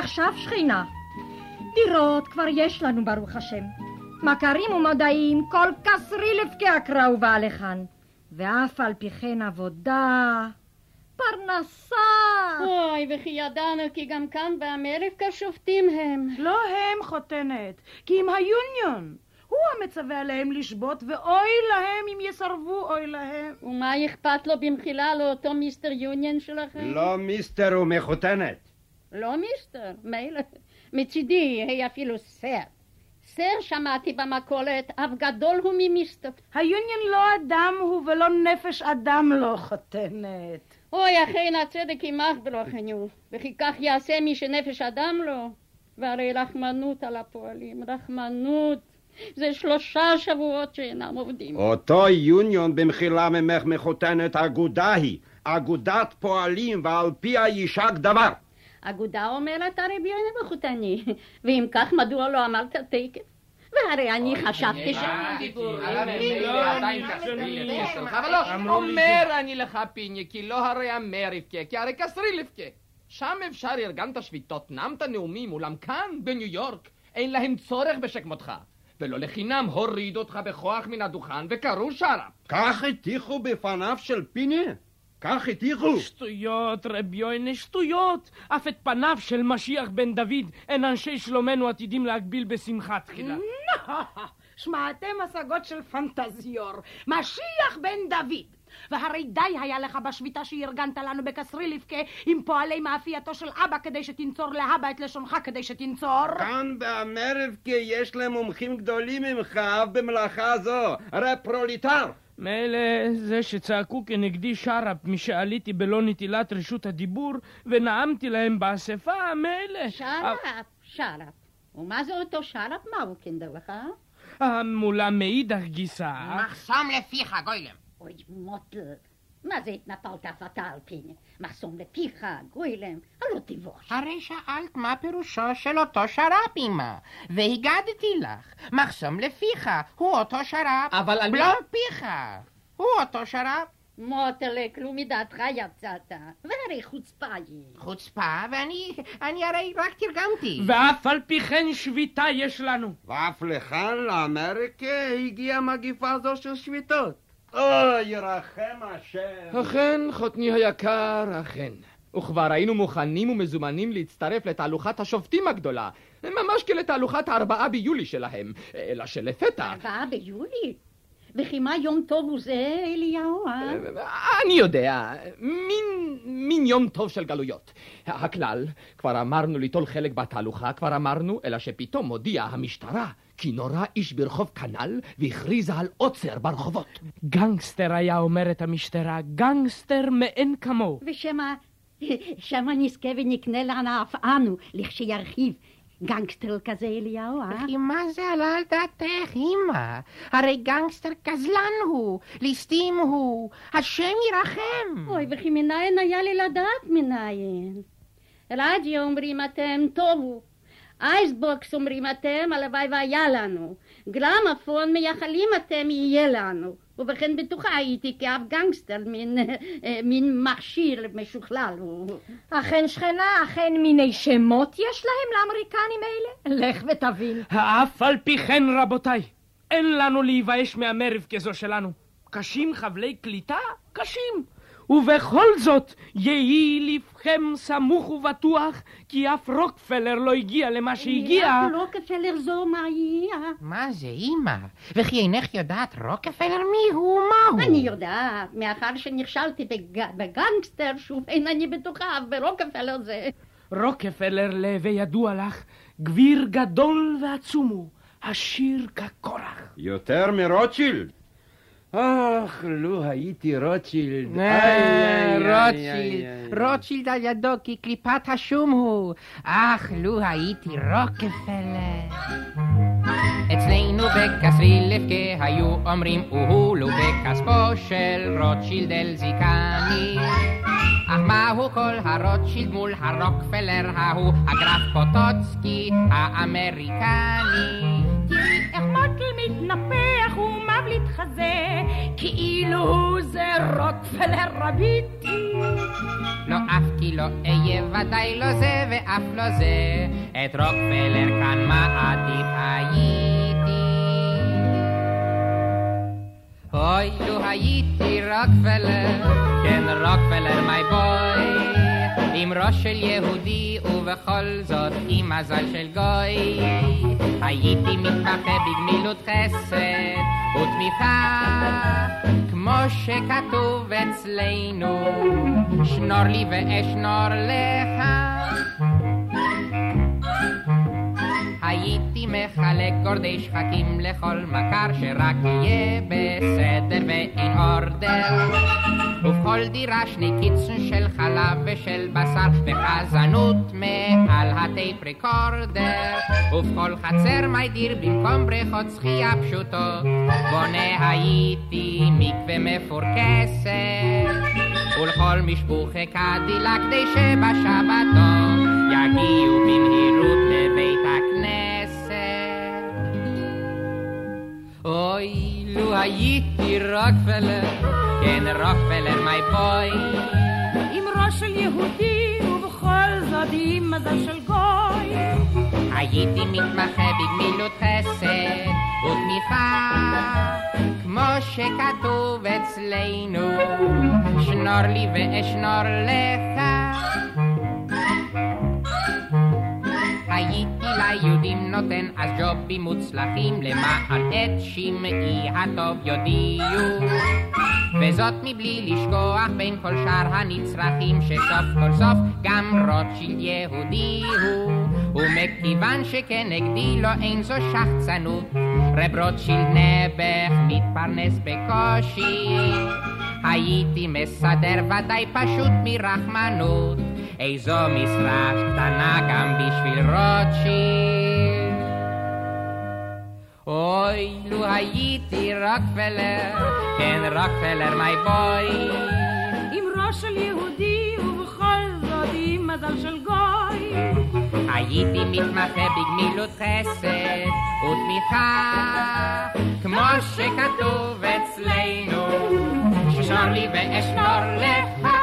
עכשיו, 0.02 0.32
שכינה? 0.36 0.84
דירות 1.74 2.28
כבר 2.28 2.44
יש 2.48 2.82
לנו, 2.82 3.04
ברוך 3.04 3.36
השם. 3.36 3.64
מכרים 4.22 4.72
ומודעים, 4.76 5.44
כל 5.50 5.68
כסרי 5.84 6.34
לבקי 6.44 6.76
אקרא 6.76 7.08
ובא 7.08 7.38
לכאן. 7.38 7.84
ואף 8.32 8.80
על 8.80 8.94
פי 8.94 9.10
כן 9.10 9.42
עבודה, 9.42 10.46
פרנסה. 11.16 11.96
אוי, 12.60 13.08
וכי 13.10 13.30
ידענו 13.30 13.82
כי 13.94 14.04
גם 14.04 14.28
כאן 14.28 14.52
באמריקה 14.58 15.30
שופטים 15.30 15.88
הם. 15.88 16.28
לא 16.38 16.58
הם, 16.68 17.02
חותנת, 17.02 17.80
כי 18.06 18.14
אם 18.20 18.26
היוניון. 18.28 19.16
הוא 19.48 19.58
המצווה 19.76 20.20
עליהם 20.20 20.52
לשבות, 20.52 21.02
ואוי 21.06 21.50
להם 21.70 22.04
אם 22.12 22.18
יסרבו, 22.28 22.92
אוי 22.92 23.06
להם. 23.06 23.54
ומה 23.62 24.06
אכפת 24.06 24.46
לו 24.46 24.54
במחילה 24.60 25.14
לאותו 25.14 25.54
מיסטר 25.54 25.92
יוניון 25.92 26.40
שלכם? 26.40 26.90
לא 26.94 27.16
מיסטר 27.16 27.78
ומחותנת. 27.82 28.71
לא 29.12 29.36
מיסטר, 29.36 29.92
מילא. 30.04 30.40
מצידי, 30.92 31.64
היא 31.68 31.86
אפילו 31.86 32.18
סר. 32.18 32.58
סר 33.26 33.60
שמעתי 33.60 34.12
במכולת, 34.12 34.90
אף 34.96 35.10
גדול 35.18 35.60
הוא 35.62 35.72
ממיסטר. 35.78 36.28
היוניון 36.54 37.10
לא 37.10 37.18
אדם 37.36 37.74
הוא 37.80 38.02
ולא 38.06 38.26
נפש 38.28 38.82
אדם 38.82 39.32
לא, 39.32 39.56
חותנת. 39.56 40.74
אוי, 40.92 41.24
אכן 41.24 41.52
הצדק 41.62 41.98
עמך 42.02 42.38
ברוכנו, 42.42 43.08
וכי 43.32 43.54
כך 43.58 43.74
יעשה 43.80 44.20
מי 44.20 44.34
שנפש 44.34 44.82
אדם 44.82 45.20
לו. 45.26 45.50
והרי 45.98 46.32
רחמנות 46.32 47.04
על 47.04 47.16
הפועלים, 47.16 47.84
רחמנות. 47.88 48.78
זה 49.36 49.52
שלושה 49.52 50.18
שבועות 50.18 50.74
שאינם 50.74 51.14
עובדים. 51.18 51.56
אותו 51.56 52.08
יוניון 52.08 52.74
במחילה 52.74 53.28
ממך 53.30 53.64
מחותנת 53.64 54.36
אגודה 54.36 54.92
היא. 54.92 55.18
אגודת 55.44 56.14
פועלים 56.20 56.80
ועל 56.84 57.10
פיה 57.20 57.48
יישק 57.48 57.92
דבר. 57.94 58.28
אגודה 58.82 59.28
אומרת 59.28 59.78
הרי 59.78 59.98
ביוני 59.98 60.30
מחותני, 60.44 61.04
ואם 61.44 61.66
כך 61.72 61.92
מדוע 61.92 62.28
לא 62.28 62.46
אמרת 62.46 62.76
תקף? 62.76 63.20
והרי 63.72 64.10
אני 64.10 64.34
חשבתי 64.36 64.94
ש... 64.94 64.98
אבל 68.10 68.30
לא, 68.30 68.74
אומר 68.74 69.22
אני 69.40 69.54
לך 69.54 69.78
פיני, 69.92 70.26
כי 70.28 70.48
לא 70.48 70.66
הרי 70.66 70.96
אמריקה, 70.96 71.58
כי 71.70 71.76
הרי 71.76 71.92
קסרי 71.92 72.36
לבכה. 72.36 72.62
שם 73.08 73.36
אפשר 73.46 73.74
ארגנת 73.78 74.22
שביתות, 74.22 74.70
נאמת 74.70 75.02
נאומים, 75.02 75.52
אולם 75.52 75.76
כאן, 75.76 76.10
בניו 76.24 76.46
יורק, 76.46 76.88
אין 77.14 77.32
להם 77.32 77.56
צורך 77.56 77.98
בשכמותך. 78.00 78.52
ולא 79.00 79.18
לחינם 79.18 79.66
הורידו 79.72 80.20
אותך 80.20 80.38
בכוח 80.44 80.86
מן 80.86 81.02
הדוכן 81.02 81.46
וקראו 81.50 81.92
שרה. 81.92 82.28
כך 82.48 82.84
הטיחו 82.84 83.38
בפניו 83.38 83.96
של 83.98 84.24
פיני? 84.32 84.64
כך 85.22 85.48
הטיחו? 85.48 86.00
שטויות, 86.00 86.86
רבי 86.86 87.16
יוינה, 87.16 87.54
שטויות! 87.54 88.30
אף 88.48 88.68
את 88.68 88.76
פניו 88.82 89.16
של 89.20 89.42
משיח 89.42 89.88
בן 89.88 90.14
דוד 90.14 90.50
אין 90.68 90.84
אנשי 90.84 91.18
שלומנו 91.18 91.68
עתידים 91.68 92.06
להגביל 92.06 92.44
בשמחה 92.44 92.98
תחילה. 93.00 93.36
שמעתם 94.56 95.06
השגות 95.24 95.64
של 95.64 95.82
פנטזיור. 95.82 96.72
משיח 97.06 97.78
בן 97.80 97.98
דוד. 98.10 98.46
והרי 98.90 99.24
די 99.24 99.40
היה 99.60 99.78
לך 99.78 99.98
בשביתה 100.04 100.44
שארגנת 100.44 100.98
לנו 100.98 101.24
בקסרי 101.24 101.68
לבכה 101.68 101.96
עם 102.26 102.42
פועלי 102.42 102.80
מאפייתו 102.80 103.34
של 103.34 103.48
אבא 103.64 103.76
כדי 103.82 104.04
שתנצור 104.04 104.52
לאבא 104.52 104.90
את 104.90 105.00
לשונך 105.00 105.36
כדי 105.44 105.62
שתנצור. 105.62 106.26
כאן 106.38 106.78
באמרבקה 106.78 107.70
יש 107.70 108.16
להם 108.16 108.32
מומחים 108.32 108.76
גדולים 108.76 109.22
ממך 109.22 109.60
במלאכה 109.92 110.58
זו, 110.58 110.96
רפרוליטר. 111.12 112.10
מילא 112.38 112.78
זה 113.14 113.42
שצעקו 113.42 114.04
כנגדי 114.06 114.54
שרפ 114.54 114.96
משעליתי 115.04 115.72
בלא 115.72 116.02
נטילת 116.02 116.52
רשות 116.52 116.86
הדיבור 116.86 117.32
ונאמתי 117.66 118.30
להם 118.30 118.58
באספה, 118.58 119.34
מילא. 119.34 119.90
שרפ, 119.90 120.66
שרפ. 120.82 121.34
ומה 121.74 122.04
זה 122.04 122.20
אותו 122.20 122.42
שרפ? 122.42 122.84
מה 122.96 123.02
הוא 123.02 123.16
קינדר 123.16 123.52
לך? 123.52 123.72
המולה 124.40 125.10
מאידך 125.10 125.62
גיסא. 125.64 126.12
מחסום 126.36 126.88
לפיך, 126.98 127.36
גוילם. 127.44 127.74
אוי, 128.00 128.12
מוטל. 128.28 128.78
מה 129.44 129.54
זה 129.64 129.70
התנפלת 129.70 130.26
אף 130.26 130.42
אתה 130.42 130.62
על 130.62 130.78
פיני? 130.84 131.14
מחסום 131.40 131.78
לפיך, 131.78 132.26
גוילם, 132.50 132.98
הלא 133.22 133.40
תבוש. 133.44 133.92
הרי 133.92 134.20
שאלת 134.20 134.76
מה 134.76 134.96
פירושו 134.96 135.54
של 135.54 135.78
אותו 135.78 136.08
שר"פ, 136.08 136.56
אמא, 136.56 136.94
והגדתי 137.30 138.06
לך. 138.20 138.54
מחסום 138.72 139.20
לפיך, 139.20 139.70
הוא 139.96 140.18
אותו 140.18 140.44
שר"פ. 140.44 140.94
אבל 140.94 141.18
אני... 141.20 141.30
בלום 141.32 141.56
פיך, 141.70 142.04
הוא 142.76 142.86
אותו 143.00 143.26
שר"פ. 143.26 143.68
מוטלה, 143.98 144.66
כלום 144.74 144.96
מדעתך 144.96 145.38
יצאת, 145.54 146.12
והרי 146.44 146.82
חוצפה 146.82 147.34
היא. 147.34 147.64
חוצפה, 147.76 148.42
ואני 148.52 148.96
אני 149.22 149.44
הרי 149.44 149.74
רק 149.76 149.94
תרגמתי. 149.98 150.60
ואף 150.66 151.06
על 151.06 151.20
פי 151.26 151.40
כן 151.40 151.66
שביתה 151.72 152.24
יש 152.32 152.60
לנו. 152.60 152.94
ואף 153.04 153.42
לכאן, 153.42 153.94
לאמריקה, 153.96 155.08
הגיעה 155.26 155.60
מגיפה 155.60 156.18
זו 156.22 156.36
של 156.36 156.54
שביתות. 156.54 157.14
אוי, 157.54 158.02
ירחם 158.02 158.78
השם. 158.82 159.56
אכן, 159.60 160.00
חותני 160.12 160.52
היקר, 160.52 161.24
אכן. 161.40 161.72
וכבר 162.16 162.52
היינו 162.52 162.74
מוכנים 162.74 163.30
ומזומנים 163.30 163.92
להצטרף 163.92 164.46
לתהלוכת 164.46 165.00
השופטים 165.00 165.48
הגדולה, 165.48 165.90
ממש 166.24 166.62
כלתהלוכת 166.66 167.28
הארבעה 167.28 167.68
ביולי 167.68 168.04
שלהם, 168.04 168.52
אלא 168.74 169.06
שלפתע... 169.06 169.72
ארבעה 169.72 170.06
ביולי? 170.10 170.74
וכי 171.34 171.58
מה 171.58 171.76
יום 171.76 172.02
טוב 172.08 172.30
הוא 172.30 172.40
זה, 172.40 172.76
אליהו, 172.84 173.46
אה? 173.46 173.72
אני 174.44 174.54
יודע, 174.54 175.12
מין, 175.38 176.18
מין 176.24 176.66
יום 176.66 176.88
טוב 176.88 177.10
של 177.10 177.24
גלויות. 177.24 177.72
הכלל, 178.06 178.66
כבר 178.98 179.20
אמרנו 179.20 179.58
ליטול 179.58 179.86
חלק 179.86 180.12
בתהלוכה, 180.12 180.72
כבר 180.72 180.96
אמרנו, 180.96 181.40
אלא 181.44 181.58
שפתאום 181.58 182.06
הודיעה 182.08 182.46
המשטרה 182.46 183.10
כי 183.42 183.52
נורה 183.52 183.84
איש 183.96 184.12
ברחוב 184.12 184.50
כנ"ל 184.54 185.00
והכריזה 185.18 185.74
על 185.74 185.88
עוצר 185.96 186.38
ברחובות. 186.38 186.98
גנגסטר 187.24 187.92
היה 187.92 188.18
אומרת 188.18 188.62
המשטרה, 188.62 189.20
גנגסטר 189.34 190.10
מאין 190.10 190.54
כמוהו. 190.60 191.00
ושמה, 191.06 191.54
שמה 192.38 192.74
נזכה 192.74 193.08
ונקנה 193.16 193.64
לנו 193.64 193.90
אף 194.02 194.14
אנו, 194.24 194.56
לכשירחיב. 194.74 195.54
גנגסטר 196.02 196.58
כזה 196.64 196.86
אליהו, 196.86 197.40
אה? 197.40 197.48
וכי 197.64 197.76
מה 197.76 198.08
זה 198.08 198.22
עלה 198.32 198.56
על 198.56 198.62
דעתך, 198.70 199.36
אמא? 199.36 199.98
הרי 200.32 200.56
גנגסטר 200.56 201.10
גזלן 201.28 201.72
הוא, 201.86 202.20
ליסטים 202.40 202.98
הוא, 202.98 203.50
השם 203.72 204.14
ירחם. 204.30 205.08
אוי, 205.08 205.26
וכי 205.30 205.50
מנין 205.50 205.98
היה 205.98 206.22
לי 206.22 206.34
לדעת 206.34 206.90
מנין? 206.90 207.82
רדיו 208.52 209.02
אומרים 209.02 209.40
אתם, 209.44 209.80
טובו. 209.94 210.51
אייסבוקס 211.02 211.74
אומרים 211.74 212.06
אתם, 212.06 212.52
הלוואי 212.52 212.88
והיה 212.90 213.28
לנו. 213.28 213.74
גרמפון 214.08 214.92
מייחלים 214.92 215.48
אתם, 215.56 215.90
יהיה 215.90 216.28
לנו. 216.28 216.76
ובכן 216.98 217.36
בטוחה 217.36 217.76
הייתי 217.76 218.16
כאב 218.18 218.40
גנגסטר, 218.48 218.98
מין, 219.06 219.38
מין 220.04 220.42
מכשיר 220.42 221.06
משוכלל. 221.14 221.74
אכן 222.50 222.88
שכנה, 222.88 223.42
אכן 223.44 223.72
מיני 223.82 224.12
שמות 224.12 224.78
יש 224.78 225.04
להם 225.04 225.40
לאמריקנים 225.40 226.00
אלה? 226.02 226.68
לך 226.68 226.84
ותבין. 226.88 227.42
אף 227.56 228.02
על 228.02 228.16
פי 228.24 228.38
כן, 228.38 228.62
רבותיי, 228.82 229.22
אין 229.70 229.98
לנו 229.98 230.22
להיוואש 230.22 230.76
מהמרב 230.76 231.26
כזו 231.34 231.54
שלנו. 231.54 231.92
קשים 232.30 232.74
חבלי 232.74 233.14
קליטה? 233.14 233.58
קשים. 233.92 234.44
ובכל 234.92 235.46
זאת, 235.58 235.94
יהי 236.14 236.80
לבכם 236.96 237.40
סמוך 237.54 238.10
ובטוח, 238.10 238.82
כי 239.08 239.28
אף 239.28 239.48
רוקפלר 239.48 240.14
לא 240.14 240.32
הגיע 240.32 240.70
למה 240.70 240.96
שהגיע. 240.96 241.66
אף 241.66 241.72
רוקפלר 241.74 242.38
זו 242.38 242.66
מה 242.66 242.88
יהיה? 242.88 243.36
מה 243.60 243.92
זה, 243.92 244.06
אמא? 244.06 244.56
וכי 244.96 245.20
אינך 245.20 245.54
יודעת 245.54 245.96
רוקפלר 246.04 246.58
מי 246.58 246.94
הוא 246.94 247.18
ומה 247.18 247.34
הוא? 247.50 247.60
אני 247.60 247.78
יודעת, 247.78 248.48
מאחר 248.54 248.96
שנכשלתי 248.96 249.64
בג... 249.64 250.04
בגנגסטר, 250.16 250.92
שוב 250.96 251.24
אין 251.28 251.46
אני 251.46 251.66
בטוחה, 251.66 252.18
ורוקפלר 252.30 253.02
זה... 253.02 253.28
רוקפלר, 253.72 254.50
להווה 254.52 254.90
ידוע 254.90 255.34
לך, 255.34 255.64
גביר 256.00 256.46
גדול 256.50 257.18
ועצום 257.22 257.68
הוא, 257.68 257.88
עשיר 258.22 258.86
כקורח. 258.96 259.62
יותר 259.76 260.30
מרוטשילד? 260.32 261.12
אך, 261.94 262.64
לו 262.68 263.04
הייתי 263.04 263.56
רוטשילד. 263.56 264.28
רוטשילד, 265.36 266.58
רוטשילד 266.60 267.08
על 267.08 267.24
ידו 267.24 267.48
כי 267.64 267.76
קליפת 267.76 268.28
השום 268.28 268.70
הוא. 268.70 269.14
אך, 269.44 269.92
לו 269.96 270.20
הייתי 270.20 270.68
רוקפלר. 270.68 272.16
אצלנו 273.46 274.04
בקסרי 274.04 274.80
לבכה 274.90 275.44
היו 275.44 275.76
אומרים 275.86 276.22
אוהו 276.30 276.76
לו 276.76 276.86
בכספו 276.86 277.76
של 277.88 278.38
רוטשילד 278.42 278.92
אל 278.92 279.14
זיקני. 279.16 280.16
אך 281.08 281.20
מהו 281.20 281.70
כל 281.70 281.94
הרוטשילד 282.04 282.72
מול 282.72 282.94
הרוקפלר 283.00 283.90
ההוא, 283.96 284.32
הגרף 284.48 284.82
פוטוצקי 284.92 285.90
האמריקני. 286.10 288.11
איך 288.74 288.82
מוטל 288.82 289.24
מתנפח 289.46 290.38
ומבליט 290.38 291.02
חזה, 291.16 291.82
כאילו 292.16 293.16
זה 293.22 293.52
רוקפלר 293.78 294.48
רביטי. 294.60 295.52
לא 296.46 296.56
אף 296.68 297.00
כי 297.00 297.16
לא 297.16 297.22
אהיה 297.46 297.82
ודאי 297.84 298.38
לא 298.38 298.52
זה 298.52 298.84
ואף 298.90 299.22
לא 299.34 299.50
זה, 299.50 300.06
את 300.30 300.56
רוקפלר 300.56 301.28
כאן 301.40 301.66
מעדיף 301.68 302.46
הייתי. 302.56 303.82
אוי, 306.74 307.10
לו 307.28 307.44
הייתי 307.44 308.20
רוקפלר, 308.22 309.32
כן 309.64 309.84
רוקפלר 309.88 310.60
מי 310.60 310.82
בוי, 310.90 311.81
ראש 312.56 312.82
של 312.82 312.96
יהודי 313.02 313.78
ובכל 313.84 314.60
זאת 314.64 314.92
עם 315.08 315.32
מזל 315.32 315.64
של 315.72 315.86
גוי, 315.94 316.60
הייתי 317.42 317.96
מתמחה 317.96 318.56
בגמילות 318.62 319.16
חסד 319.22 319.76
ותמיכה, 320.56 322.06
כמו 322.50 322.76
שכתוב 322.88 323.92
אצלנו, 323.92 325.04
שנור 325.84 326.22
לי 326.22 326.44
ואשנור 326.50 327.28
לך. 327.28 328.31
הייתי 332.64 332.92
מחייך 332.92 332.92
נחלק 332.92 332.92
גורדי 333.04 333.40
שחקים 333.40 334.00
לכל 334.00 334.38
מכר, 334.46 334.86
שרק 335.00 335.36
יהיה 335.44 336.00
בסדר 336.08 337.04
ואין 337.06 337.58
אורדר. 337.58 338.52
ובכל 339.24 339.68
דירה 339.72 340.02
שני 340.06 340.32
קיצון 340.40 340.80
של 340.88 341.06
חלב 341.16 341.58
ושל 341.64 342.08
בשר, 342.12 342.48
וחזנות 342.64 343.56
מעל 343.72 344.50
הטייפ 344.50 344.96
רקורדר. 345.06 346.18
ובכל 346.54 346.96
חצר 346.96 347.48
מיידיר 347.48 347.96
במקום 348.02 348.46
בריכות 348.46 348.86
שחייה 348.96 349.32
פשוטות, 349.42 350.02
בונה 350.50 351.08
הייתי 351.10 352.08
מקווה 352.10 352.58
מפורקסת. 352.58 353.72
ולכל 355.02 355.40
משפוחי 355.42 356.06
קדילה 356.06 356.76
כדי 356.86 357.04
שבשבתות 357.14 358.60
יגיעו 358.92 359.60
במהירות 359.60 360.38
לבית 360.50 360.98
הכנסת. 361.06 361.81
אוי, 364.84 365.64
לו 365.66 365.94
הייתי 365.94 366.78
רוקפלר, 366.78 367.62
כן 368.22 368.44
רוקפלר 368.46 369.22
מי 369.24 369.40
בוי. 369.52 369.90
עם 370.92 371.04
ראש 371.16 371.40
של 371.40 371.56
יהודי 371.56 372.38
ובכל 372.42 373.24
זאת 373.30 373.48
עם 373.52 373.90
מזל 373.90 374.24
של 374.24 374.40
גוי. 374.46 375.16
הייתי 375.96 376.44
מתמחה 376.44 377.10
בגמילות 377.18 377.72
חסד 377.78 378.26
ותמיכה, 379.06 379.90
כמו 381.02 381.30
שכתוב 381.40 382.46
אצלנו, 382.46 383.48
שנור 384.40 384.82
לי 384.88 385.06
ואשנור 385.14 385.82
לך. 386.06 386.62
הייתי 391.12 391.26
ליהודים 391.26 391.70
נותן 391.70 392.06
אז 392.16 392.30
ג'ובים 392.38 392.82
מוצלחים 392.82 393.62
למען 393.62 394.32
את 394.32 394.60
שמעי 394.60 395.48
הטוב 395.54 395.96
יודיעו. 396.04 397.08
וזאת 398.00 398.34
מבלי 398.42 398.82
לשכוח 398.86 399.48
בין 399.56 399.76
כל 399.82 399.96
שאר 399.96 400.34
הנצרכים 400.34 401.22
שסוף 401.22 401.66
כל 401.74 401.92
סוף 401.92 402.18
גם 402.42 402.86
רוטשילד 402.90 403.40
יהודי 403.40 404.22
הוא 405.12 405.22
ומכיוון 405.22 406.04
שכנגדי 406.04 407.00
לא 407.02 407.08
אין 407.22 407.42
זו 407.42 407.54
שחצנות 407.72 408.50
רב 408.96 409.18
רוטשילד 409.18 409.66
נעבך 409.74 410.58
מתפרנס 410.66 411.38
בקושי. 411.44 412.48
הייתי 413.44 414.06
מסדר 414.06 414.84
ודאי 414.84 415.26
פשוט 415.32 415.70
מרחמנות 415.84 417.11
איזו 417.42 417.76
משרה 417.90 418.52
קטנה 418.52 419.20
גם 419.30 419.54
בשביל 419.54 420.04
רוטשילד. 420.06 421.72
אוי, 423.66 424.30
לו 424.50 424.64
הייתי 424.64 425.52
רוקפלר, 425.54 426.68
כן 426.98 427.20
רוקפלר 427.24 427.94
מי 427.96 428.16
בוי. 428.24 428.90
עם 429.72 429.84
ראש 429.96 430.20
של 430.20 430.36
יהודי 430.36 431.16
ובכל 431.18 431.82
זאת 432.00 432.28
עם 432.34 432.66
מזל 432.66 433.02
של 433.02 433.18
גוי. 433.24 433.92
הייתי 434.74 435.24
מתמחה 435.24 435.86
בגמילות 435.96 436.50
חסד 436.50 437.48
ותמיכה, 437.82 439.46
כמו 439.82 440.00
שכתוב 440.36 441.24
אצלנו, 441.24 442.26
שנור 443.22 443.50
לי 443.50 443.68
ואשנור 443.72 444.56
לך. 444.56 445.21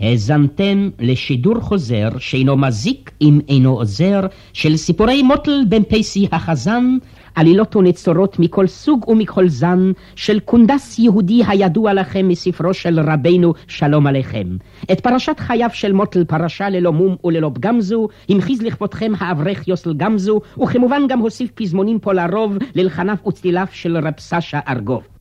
האזנתם 0.00 0.90
לשידור 0.98 1.60
חוזר 1.60 2.08
שאינו 2.18 2.56
מזיק 2.56 3.10
אם 3.20 3.40
אינו 3.48 3.72
עוזר 3.72 4.20
של 4.52 4.76
סיפורי 4.76 5.22
מוטל 5.22 5.62
בן 5.68 5.82
פייסי 5.82 6.28
החזן, 6.32 6.96
עלילות 7.34 7.76
ונצורות 7.76 8.38
מכל 8.38 8.66
סוג 8.66 9.08
ומכל 9.08 9.48
זן 9.48 9.92
של 10.16 10.40
קונדס 10.40 10.98
יהודי 10.98 11.42
הידוע 11.48 11.92
לכם 11.92 12.28
מספרו 12.28 12.74
של 12.74 13.00
רבנו 13.00 13.54
שלום 13.68 14.06
עליכם. 14.06 14.56
את 14.92 15.00
פרשת 15.00 15.40
חייו 15.40 15.70
של 15.72 15.92
מוטל 15.92 16.24
פרשה 16.24 16.68
ללא 16.68 16.92
מום 16.92 17.16
וללא 17.24 17.50
פגם 17.54 17.80
זו, 17.80 18.08
המחיז 18.28 18.62
לכבודכם 18.62 19.12
האברך 19.18 19.68
יוסל 19.68 19.94
גמזו, 19.94 20.40
וכמובן 20.62 21.02
גם 21.08 21.18
הוסיף 21.18 21.50
פזמונים 21.50 21.98
פה 21.98 22.12
לרוב 22.12 22.56
ללחניו 22.74 23.16
וצליליו 23.28 23.66
של 23.72 23.96
רב 23.96 24.14
סשה 24.18 24.60
ארגוב. 24.68 25.15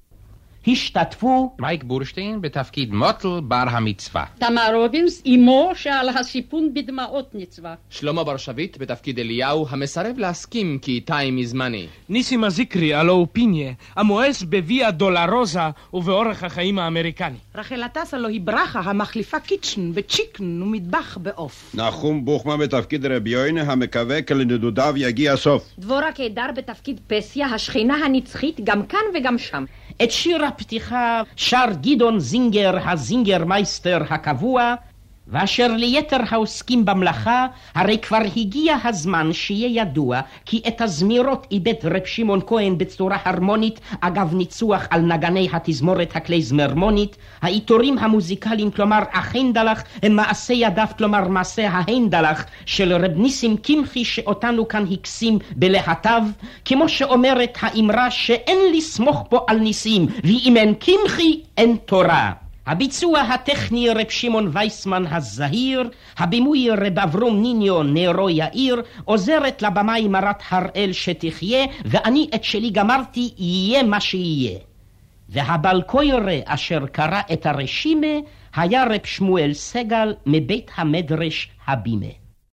השתתפו 0.67 1.55
מייק 1.59 1.83
בורשטיין 1.83 2.41
בתפקיד 2.41 2.93
מוטל 2.93 3.39
בר 3.43 3.63
המצווה. 3.69 4.23
תמר 4.39 4.75
רובינס, 4.75 5.23
אמו 5.27 5.71
שעל 5.75 6.09
הסיפון 6.09 6.73
בדמעות 6.73 7.29
נצבה. 7.33 7.73
שלמה 7.89 8.23
בר 8.23 8.37
שביט 8.37 8.77
בתפקיד 8.77 9.19
אליהו, 9.19 9.65
המסרב 9.69 10.17
להסכים 10.17 10.79
כי 10.81 10.91
איתי 10.91 11.31
מזמני. 11.31 11.87
ניסים 12.09 12.43
הזיקרי, 12.43 12.93
הלו 12.93 13.13
הוא 13.13 13.27
פיניה, 13.31 13.73
המואס 13.95 14.43
בוויה 14.43 14.91
דולרוזה 14.91 15.59
ובאורח 15.93 16.43
החיים 16.43 16.79
האמריקני. 16.79 17.37
רחל 17.55 17.83
עטס 17.83 18.13
הלו 18.13 18.27
היא 18.27 18.41
ברכה 18.41 18.79
המחליפה 18.79 19.39
קיצ'ן 19.39 19.91
וצ'יקן 19.93 20.61
ומטבח 20.61 21.17
בעוף. 21.21 21.75
נחום 21.75 22.25
בוכמן 22.25 22.57
בתפקיד 22.57 23.05
רבי 23.05 23.29
יוינה, 23.29 23.61
המקווה 23.61 24.21
כי 24.21 24.33
לנדודיו 24.33 24.93
יגיע 24.97 25.37
סוף. 25.37 25.69
דבורה 25.79 26.11
קידר 26.11 26.47
בתפקיד 26.55 26.99
פסיה, 27.07 27.47
השכינה 27.47 27.95
הנצחית, 27.95 28.59
גם 28.63 28.85
כאן 28.85 28.99
וגם 29.15 29.37
שם. 29.37 29.65
את 30.03 30.11
שיר 30.11 30.45
הפתיחה 30.45 31.21
שר 31.35 31.65
גדעון 31.81 32.19
זינגר, 32.19 32.89
הזינגר 32.89 33.45
מייסטר 33.45 34.01
הקבוע, 34.09 34.75
ואשר 35.27 35.67
ליתר 35.67 36.17
העוסקים 36.29 36.85
במלאכה, 36.85 37.47
הרי 37.75 37.97
כבר 37.97 38.21
הגיע 38.37 38.75
הזמן 38.83 39.33
שיהיה 39.33 39.81
ידוע 39.81 40.21
כי 40.45 40.61
את 40.67 40.81
הזמירות 40.81 41.47
איבד 41.51 41.73
רב 41.83 42.05
שמעון 42.05 42.39
כהן 42.47 42.77
בצורה 42.77 43.17
הרמונית, 43.25 43.79
אגב 44.01 44.33
ניצוח 44.35 44.87
על 44.89 45.01
נגני 45.01 45.49
התזמורת 45.53 46.15
הכלייזמרמונית, 46.15 47.17
העיטורים 47.41 47.97
המוזיקליים, 47.97 48.71
כלומר 48.71 48.99
החינדלח, 49.13 49.83
הם 50.03 50.15
מעשה 50.15 50.53
ידיו, 50.53 50.87
כלומר 50.97 51.27
מעשה 51.27 51.69
ההינדלח, 51.69 52.45
של 52.65 52.93
רב 52.93 53.11
ניסים 53.15 53.57
קמחי 53.57 54.05
שאותנו 54.05 54.67
כאן 54.67 54.85
הקסים 54.91 55.39
בלהטיו, 55.55 56.23
כמו 56.65 56.89
שאומרת 56.89 57.57
האמרה 57.61 58.11
שאין 58.11 58.59
לסמוך 58.73 59.23
פה 59.29 59.45
על 59.47 59.57
ניסים, 59.57 60.07
ואם 60.23 60.53
אין 60.57 60.73
קמחי 60.73 61.41
אין 61.57 61.77
תורה. 61.85 62.44
הביצוע 62.65 63.19
הטכני 63.19 63.89
רב 63.89 64.09
שמעון 64.09 64.49
וייסמן 64.53 65.07
הזהיר, 65.07 65.89
הבימוי 66.17 66.69
רב 66.69 66.99
אברום 66.99 67.41
ניניו 67.41 67.83
נרו 67.83 68.29
יאיר, 68.29 68.81
עוזרת 69.05 69.61
לבמאי 69.61 70.07
מרת 70.07 70.43
הראל 70.49 70.93
שתחיה, 70.93 71.65
ואני 71.85 72.29
את 72.35 72.43
שלי 72.43 72.69
גמרתי, 72.69 73.33
יהיה 73.37 73.83
מה 73.83 73.99
שיהיה. 73.99 74.59
והבלקוירה 75.29 76.39
אשר 76.45 76.85
קרא 76.85 77.21
את 77.33 77.45
הרשימה, 77.45 78.07
היה 78.55 78.83
רב 78.83 79.05
שמואל 79.05 79.53
סגל 79.53 80.13
מבית 80.25 80.71
המדרש 80.75 81.49
הבימה. 81.67 82.24